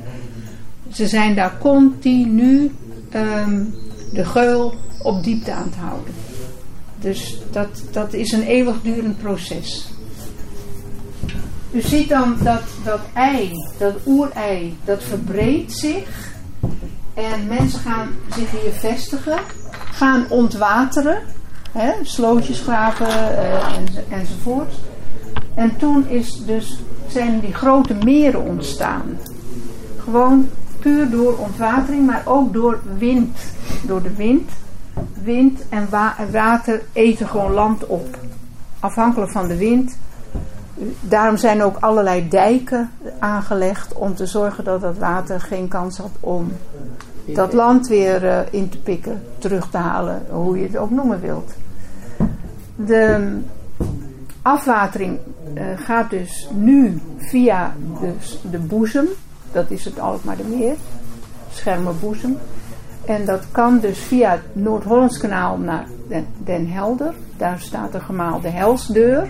Ze 0.94 1.08
zijn 1.08 1.36
daar 1.36 1.58
continu 1.60 2.72
um, 3.16 3.74
de 4.14 4.26
geul 4.26 4.74
op 5.02 5.24
diepte 5.24 5.52
aan 5.52 5.64
het 5.64 5.76
houden. 5.76 6.14
Dus 7.00 7.42
dat, 7.52 7.82
dat 7.92 8.14
is 8.14 8.32
een 8.32 8.44
eeuwigdurend 8.44 9.18
proces. 9.18 9.90
U 11.72 11.82
ziet 11.82 12.10
dan 12.10 12.36
dat 12.44 12.64
dat 12.84 13.00
ei, 13.14 13.52
dat 13.78 13.94
oerei, 14.06 14.78
dat 14.84 15.04
verbreedt 15.04 15.72
zich 15.72 16.32
en 17.14 17.48
mensen 17.48 17.80
gaan 17.80 18.10
zich 18.36 18.52
hier 18.52 18.72
vestigen, 18.72 19.40
gaan 19.92 20.26
ontwateren, 20.30 21.22
hè, 21.72 21.92
slootjes 22.02 22.60
graven 22.60 23.08
uh, 23.08 23.78
en, 23.78 23.86
enzovoort. 24.10 24.74
En 25.54 25.78
toen 25.78 26.08
is 26.08 26.46
dus, 26.46 26.80
zijn 27.08 27.40
die 27.40 27.54
grote 27.54 27.94
meren 27.94 28.42
ontstaan. 28.42 29.18
Gewoon 29.98 30.50
puur 30.80 31.10
door 31.10 31.38
ontwatering, 31.38 32.06
maar 32.06 32.22
ook 32.26 32.54
door 32.54 32.80
wind. 32.98 33.38
Door 33.86 34.02
de 34.02 34.14
wind. 34.14 34.50
Wind 35.24 35.70
en 35.70 35.88
wa 35.90 36.16
water 36.32 36.82
eten 36.94 37.28
gewoon 37.28 37.52
land 37.52 37.86
op. 37.86 38.18
Afhankelijk 38.80 39.32
van 39.32 39.48
de 39.48 39.58
wind. 39.58 39.98
Daarom 41.02 41.38
zijn 41.38 41.64
ook 41.64 41.78
allerlei 41.80 42.30
dijken 42.30 42.92
aangelegd 43.20 43.94
om 43.94 44.16
te 44.16 44.26
zorgen 44.26 44.64
dat 44.64 44.82
dat 44.82 44.98
water 44.98 45.42
geen 45.42 45.68
kans 45.68 45.98
had 45.98 46.12
om 46.20 46.52
dat 47.26 47.54
land 47.54 47.88
weer 47.88 48.24
uh, 48.24 48.40
in 48.50 48.70
te 48.70 48.78
pikken, 48.78 49.22
terug 49.38 49.70
te 49.70 49.78
halen, 49.78 50.26
hoe 50.30 50.58
je 50.58 50.68
het 50.68 50.78
ook 50.78 50.90
noemen 50.90 51.22
wilt. 51.22 51.54
De 52.76 53.38
afwatering 54.42 55.20
uh, 55.54 55.64
gaat 55.76 56.10
dus 56.10 56.50
nu 56.54 57.02
via 57.18 57.74
de, 58.00 58.14
de 58.52 58.58
boezem, 58.58 59.08
dat 59.52 59.72
is 59.72 59.86
het 59.86 60.00
Alkmaar 60.00 60.38
de 60.38 60.44
Meer, 60.44 60.76
Schermerboezem. 61.52 62.38
En 63.06 63.26
dat 63.26 63.44
kan 63.52 63.80
dus 63.80 64.00
via 64.00 64.32
het 64.32 64.42
Noord-Hollands 64.54 65.18
kanaal 65.18 65.58
naar 65.58 65.86
Den, 66.44 66.72
Helder. 66.72 67.14
Daar 67.38 67.60
staat 67.60 67.94
een 67.94 68.02
gemaalde 68.02 68.50
Helsdeur. 68.50 69.28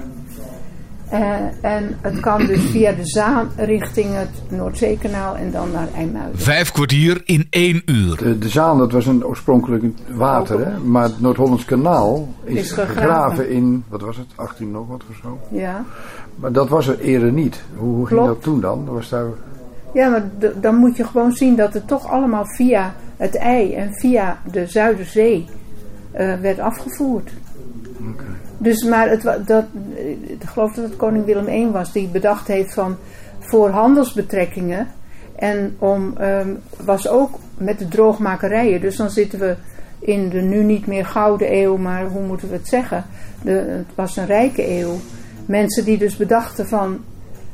Uh, 1.14 1.36
en 1.62 1.98
het 2.02 2.20
kan 2.20 2.46
dus 2.46 2.60
via 2.60 2.92
de 2.92 3.06
Zaan 3.06 3.50
richting 3.56 4.10
het 4.16 4.30
Noordzeekanaal 4.50 5.36
en 5.36 5.52
dan 5.52 5.72
naar 5.72 5.88
IJmuiden. 5.96 6.40
Vijf 6.40 6.72
kwartier 6.72 7.22
in 7.26 7.48
één 7.50 7.82
uur. 7.86 8.18
De, 8.18 8.38
de 8.38 8.50
Zaan, 8.50 8.78
dat 8.78 8.92
was 8.92 9.06
een 9.06 9.26
oorspronkelijk 9.26 9.84
water, 10.08 10.66
hè? 10.66 10.80
maar 10.80 11.04
het 11.04 11.22
Noord-Hollands 11.22 11.66
kanaal 11.66 12.28
is, 12.44 12.56
is 12.56 12.72
gegraven. 12.72 13.50
in, 13.50 13.84
wat 13.88 14.02
was 14.02 14.18
het, 14.18 14.28
18 14.36 14.72
nog 14.72 14.88
wat 14.88 15.02
of 15.10 15.16
zo? 15.22 15.40
Ja. 15.50 15.86
Maar 16.36 16.52
dat 16.52 16.70
was 16.70 16.88
er 16.88 17.00
eerder 17.00 17.32
niet. 17.32 17.64
Hoe, 17.76 17.96
hoe 17.96 18.08
ging 18.08 18.26
dat 18.26 18.42
toen 18.42 18.62
dan? 18.62 18.86
Was 18.86 19.10
daar... 19.10 19.26
Ja, 19.94 20.10
maar 20.10 20.30
dan 20.62 20.76
moet 20.76 20.98
je 20.98 21.04
gewoon 21.04 21.32
zien 21.32 21.56
dat 21.56 21.74
het 21.74 21.88
toch 21.88 22.08
allemaal 22.08 22.46
via 22.46 22.94
het 23.18 23.36
IJ 23.36 23.74
en 23.74 23.94
via 23.94 24.42
de 24.52 24.68
Zuiderzee 24.68 25.46
uh, 26.14 26.36
werd 26.36 26.60
afgevoerd. 26.60 27.32
Okay. 28.10 28.31
Dus, 28.62 28.84
maar 28.84 29.10
het, 29.10 29.22
dat, 29.46 29.66
ik 30.22 30.44
geloof 30.46 30.74
dat 30.74 30.84
het 30.84 30.96
koning 30.96 31.26
Willem 31.26 31.48
I 31.48 31.72
was 31.72 31.92
die 31.92 32.08
bedacht 32.08 32.48
heeft 32.48 32.74
van 32.74 32.98
voor 33.40 33.70
handelsbetrekkingen. 33.70 34.88
En 35.36 35.76
om, 35.80 36.16
um, 36.22 36.60
was 36.84 37.08
ook 37.08 37.40
met 37.58 37.80
de 37.80 37.88
droogmakerijen. 37.88 38.82
Dus 38.82 38.96
dan 38.96 39.10
zitten 39.10 39.40
we 39.40 39.56
in 40.00 40.30
de 40.30 40.42
nu 40.42 40.64
niet 40.64 40.88
meer 40.88 41.06
gouden 41.06 41.56
eeuw, 41.56 41.78
maar 41.78 42.06
hoe 42.06 42.22
moeten 42.22 42.50
we 42.50 42.56
het 42.56 42.68
zeggen? 42.68 43.06
De, 43.42 43.52
het 43.52 43.96
was 43.96 44.18
een 44.18 44.26
rijke 44.26 44.80
eeuw. 44.80 45.00
Mensen 45.46 45.86
die 45.86 45.98
dus 45.98 46.18
bedachten 46.18 46.68
van 46.68 47.00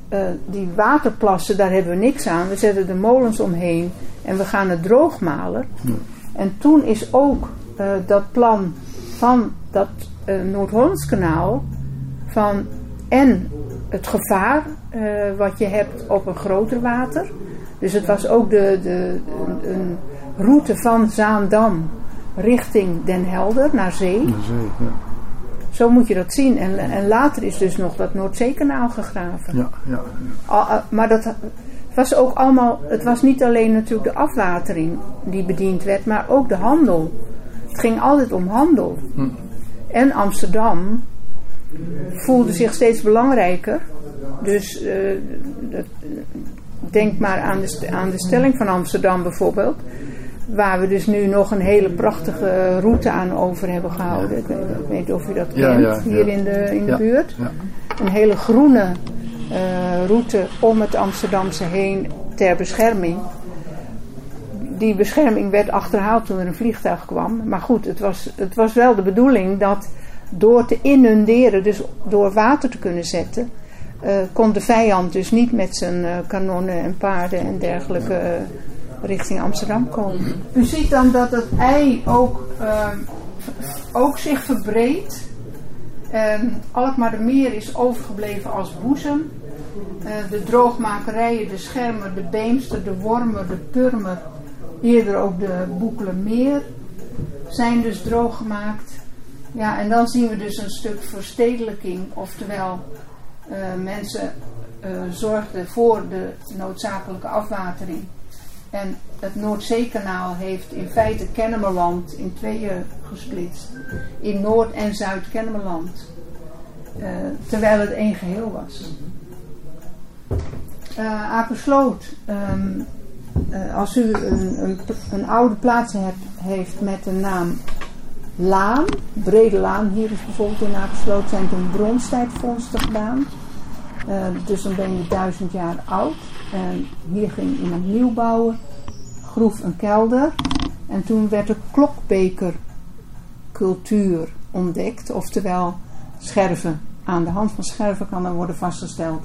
uh, 0.10 0.20
die 0.46 0.70
waterplassen, 0.76 1.58
daar 1.58 1.72
hebben 1.72 1.92
we 1.92 2.06
niks 2.06 2.28
aan. 2.28 2.50
We 2.50 2.56
zetten 2.56 2.88
de 2.88 2.96
molens 2.96 3.40
omheen 3.40 3.92
en 4.22 4.38
we 4.38 4.46
gaan 4.46 4.70
het 4.70 4.84
droogmalen. 4.84 5.68
Ja. 5.82 5.94
En 6.34 6.56
toen 6.60 6.84
is 6.84 7.14
ook 7.14 7.50
uh, 7.80 7.92
dat 8.06 8.32
plan 8.32 8.74
van 9.18 9.52
dat 9.72 9.88
Noord-Hollands 10.34 11.06
kanaal 11.06 11.64
van 12.28 12.66
en 13.08 13.50
het 13.90 14.08
gevaar 14.08 14.64
uh, 14.96 15.02
wat 15.38 15.60
je 15.60 15.66
hebt 15.66 16.08
op 16.08 16.26
een 16.26 16.36
groter 16.36 16.82
water. 16.82 17.26
Dus 17.80 17.94
het 17.94 18.06
was 18.06 18.28
ook 18.28 18.50
de, 18.50 18.80
de, 18.84 19.20
een, 19.48 19.74
een 19.74 19.98
route 20.38 20.78
van 20.78 21.10
Zaandam 21.10 21.90
richting 22.36 23.04
Den 23.06 23.30
Helder 23.30 23.70
naar 23.74 23.92
zee. 23.92 24.24
Naar 24.24 24.44
zee 24.44 24.70
ja. 24.80 24.92
Zo 25.70 25.90
moet 25.90 26.08
je 26.08 26.14
dat 26.14 26.34
zien. 26.34 26.58
En, 26.58 26.78
en 26.78 27.08
later 27.08 27.44
is 27.44 27.58
dus 27.58 27.78
nog 27.78 27.96
dat 27.96 28.14
Noordzeekanaal 28.14 28.90
gegraven. 28.90 29.58
Ja, 29.58 29.70
ja. 29.86 30.02
Al, 30.46 30.82
maar 30.90 31.08
dat 31.08 31.34
was 31.94 32.16
ook 32.16 32.34
allemaal, 32.34 32.80
het 32.84 33.04
was 33.04 33.22
niet 33.22 33.44
alleen 33.44 33.74
natuurlijk 33.74 34.14
de 34.14 34.20
afwatering 34.20 34.98
die 35.24 35.44
bediend 35.44 35.84
werd, 35.84 36.06
maar 36.06 36.26
ook 36.30 36.50
de 36.50 36.56
handel. 36.56 37.12
Het 37.68 37.80
ging 37.80 38.02
altijd 38.02 38.32
om 38.32 38.48
handel. 38.48 38.98
Hm. 39.16 39.28
En 39.88 40.12
Amsterdam 40.12 41.04
voelde 42.12 42.54
zich 42.54 42.74
steeds 42.74 43.02
belangrijker. 43.02 43.82
Dus 44.44 44.84
uh, 44.84 44.92
dat, 45.60 45.86
denk 46.80 47.20
maar 47.20 47.40
aan 47.40 47.62
de, 47.62 47.88
aan 47.92 48.10
de 48.10 48.20
stelling 48.20 48.58
van 48.58 48.68
Amsterdam 48.68 49.24
bijvoorbeeld. 49.24 49.76
Waar 50.46 50.80
we 50.80 50.88
dus 50.88 51.08
nu 51.08 51.26
nog 51.26 51.52
een 51.52 51.62
hele 51.62 51.90
prachtige 51.90 52.80
route 52.80 53.10
aan 53.10 53.38
over 53.38 53.72
hebben 53.72 53.92
gehouden. 53.92 54.38
Ik 54.38 54.46
weet, 54.48 54.58
ik 54.58 54.88
weet 54.90 55.00
niet 55.00 55.14
of 55.14 55.30
u 55.30 55.34
dat 55.34 55.48
Ja, 55.54 55.68
kent, 55.68 55.82
ja, 55.82 56.02
hier 56.02 56.28
ja. 56.28 56.34
in 56.34 56.44
de, 56.44 56.76
in 56.76 56.86
de 56.86 56.98
buurt. 56.98 57.36
Een 58.02 58.10
hele 58.10 58.36
groene 58.36 58.92
eh, 59.52 60.06
route 60.06 60.48
om 60.60 60.82
het 60.82 60.96
Amsterdamse 60.96 61.64
heen 61.64 62.12
ter 62.36 62.56
bescherming. 62.56 63.18
Die 64.78 64.96
bescherming 64.96 65.52
werd 65.52 65.70
achterhaald 65.70 66.26
toen 66.26 66.40
er 66.40 66.48
een 66.48 66.56
vliegtuig 66.56 67.06
kwam. 67.06 67.42
Maar 67.46 67.62
goed, 67.62 67.86
het 67.86 68.00
was, 68.00 68.30
het 68.36 68.56
was 68.56 68.74
wel 68.74 68.96
de 68.96 69.02
bedoeling 69.02 69.60
dat 69.60 69.90
door 70.30 70.66
te 70.66 70.80
inunderen, 70.82 71.64
dus 71.64 71.82
door 72.04 72.32
water 72.32 72.70
te 72.70 72.78
kunnen 72.78 73.04
zetten, 73.04 73.52
uh, 74.04 74.16
kon 74.34 74.52
de 74.52 74.62
vijand 74.62 75.14
dus 75.14 75.32
niet 75.32 75.52
met 75.52 75.78
zijn 75.78 76.04
uh, 76.04 76.18
kanonnen 76.28 76.80
en 76.80 76.98
paarden 76.98 77.40
en 77.40 77.60
dergelijke 77.60 78.14
uh, 78.14 79.04
richting 79.04 79.42
Amsterdam 79.42 79.90
komen. 79.90 80.34
U 80.54 80.64
ziet 80.64 80.90
dan 80.90 81.12
dat 81.12 81.32
het 81.32 81.46
ei 81.60 82.02
ook, 82.06 82.48
ook 83.92 84.18
zich 84.18 84.44
verbreedt. 84.44 85.22
Alkmaar 86.72 87.12
de 87.12 87.18
Meer 87.18 87.54
is 87.54 87.76
overgebleven 87.76 88.52
als 88.52 88.74
boezem. 88.82 89.32
de 90.30 90.44
droogmakerijen, 90.44 91.48
de 91.48 91.58
Schermer, 91.58 92.14
de 92.14 92.22
Beemster, 92.32 92.84
de 92.84 92.98
Wormer, 92.98 93.48
de 93.48 93.56
Purmer, 93.56 94.18
eerder 94.82 95.18
ook 95.18 95.40
de 95.40 95.66
Boekelemeer 95.78 96.62
zijn 97.50 97.82
dus 97.82 98.02
drooggemaakt. 98.02 98.92
Ja, 99.52 99.80
en 99.80 99.90
dan 99.90 100.08
zien 100.08 100.30
we 100.30 100.38
dus 100.38 100.58
een 100.58 100.70
stuk 100.70 101.04
verstedelijking, 101.04 102.06
oftewel 102.14 102.80
uh, 103.50 103.56
mensen 103.84 104.34
uh, 104.86 105.02
zorgden 105.12 105.68
voor 105.68 106.04
de 106.10 106.30
noodzakelijke 106.58 107.28
afwatering. 107.28 108.04
En 108.70 108.98
het 109.20 109.36
Noordzeekanaal 109.36 110.36
heeft 110.36 110.72
in 110.72 110.88
feite 110.88 111.28
Kennemerland 111.28 112.14
in 112.14 112.34
tweeën 112.34 112.86
gesplitst. 113.10 113.70
In 114.20 114.42
Noord- 114.42 114.74
en 114.74 114.96
Zuid-Kennemerland. 114.96 116.06
Uh, 116.98 117.06
terwijl 117.48 117.80
het 117.80 117.92
één 117.92 118.16
geheel 118.16 118.52
was. 118.52 118.92
Uh, 121.00 121.46
als 123.76 123.98
u 123.98 124.14
een, 124.14 124.64
een, 124.64 124.80
een, 125.12 125.28
oude 125.28 125.56
plaats 125.56 125.94
hebt, 125.94 126.18
heeft 126.36 126.82
met 126.82 127.04
de 127.04 127.12
naam 127.12 127.54
Laan, 128.36 128.86
Brede 129.14 129.60
Laan, 129.60 129.90
hier 129.90 130.12
is 130.12 130.26
bijvoorbeeld 130.26 130.62
in 130.62 130.76
Akersloot, 130.76 131.30
zijn 131.30 131.50
toen 131.50 131.70
bronstijdvondsten 131.72 132.80
gedaan. 132.80 133.26
Uh, 134.10 134.28
dus 134.46 134.62
dan 134.62 134.76
ben 134.76 134.98
je 134.98 135.08
duizend 135.08 135.52
jaar 135.52 135.84
oud. 135.86 136.16
En 136.54 136.88
hier 137.12 137.32
ging 137.32 137.60
iemand 137.60 137.86
nieuw 137.86 138.14
bouwen, 138.14 138.60
groef 139.24 139.64
een 139.64 139.76
kelder. 139.76 140.34
En 140.88 141.04
toen 141.04 141.30
werd 141.30 141.48
de 141.48 141.56
klokbekercultuur 141.72 144.30
ontdekt. 144.52 145.12
Oftewel, 145.12 145.76
scherven. 146.18 146.82
Aan 147.04 147.24
de 147.24 147.30
hand 147.30 147.52
van 147.52 147.64
scherven 147.64 148.10
kan 148.10 148.24
dan 148.24 148.34
worden 148.34 148.56
vastgesteld 148.56 149.22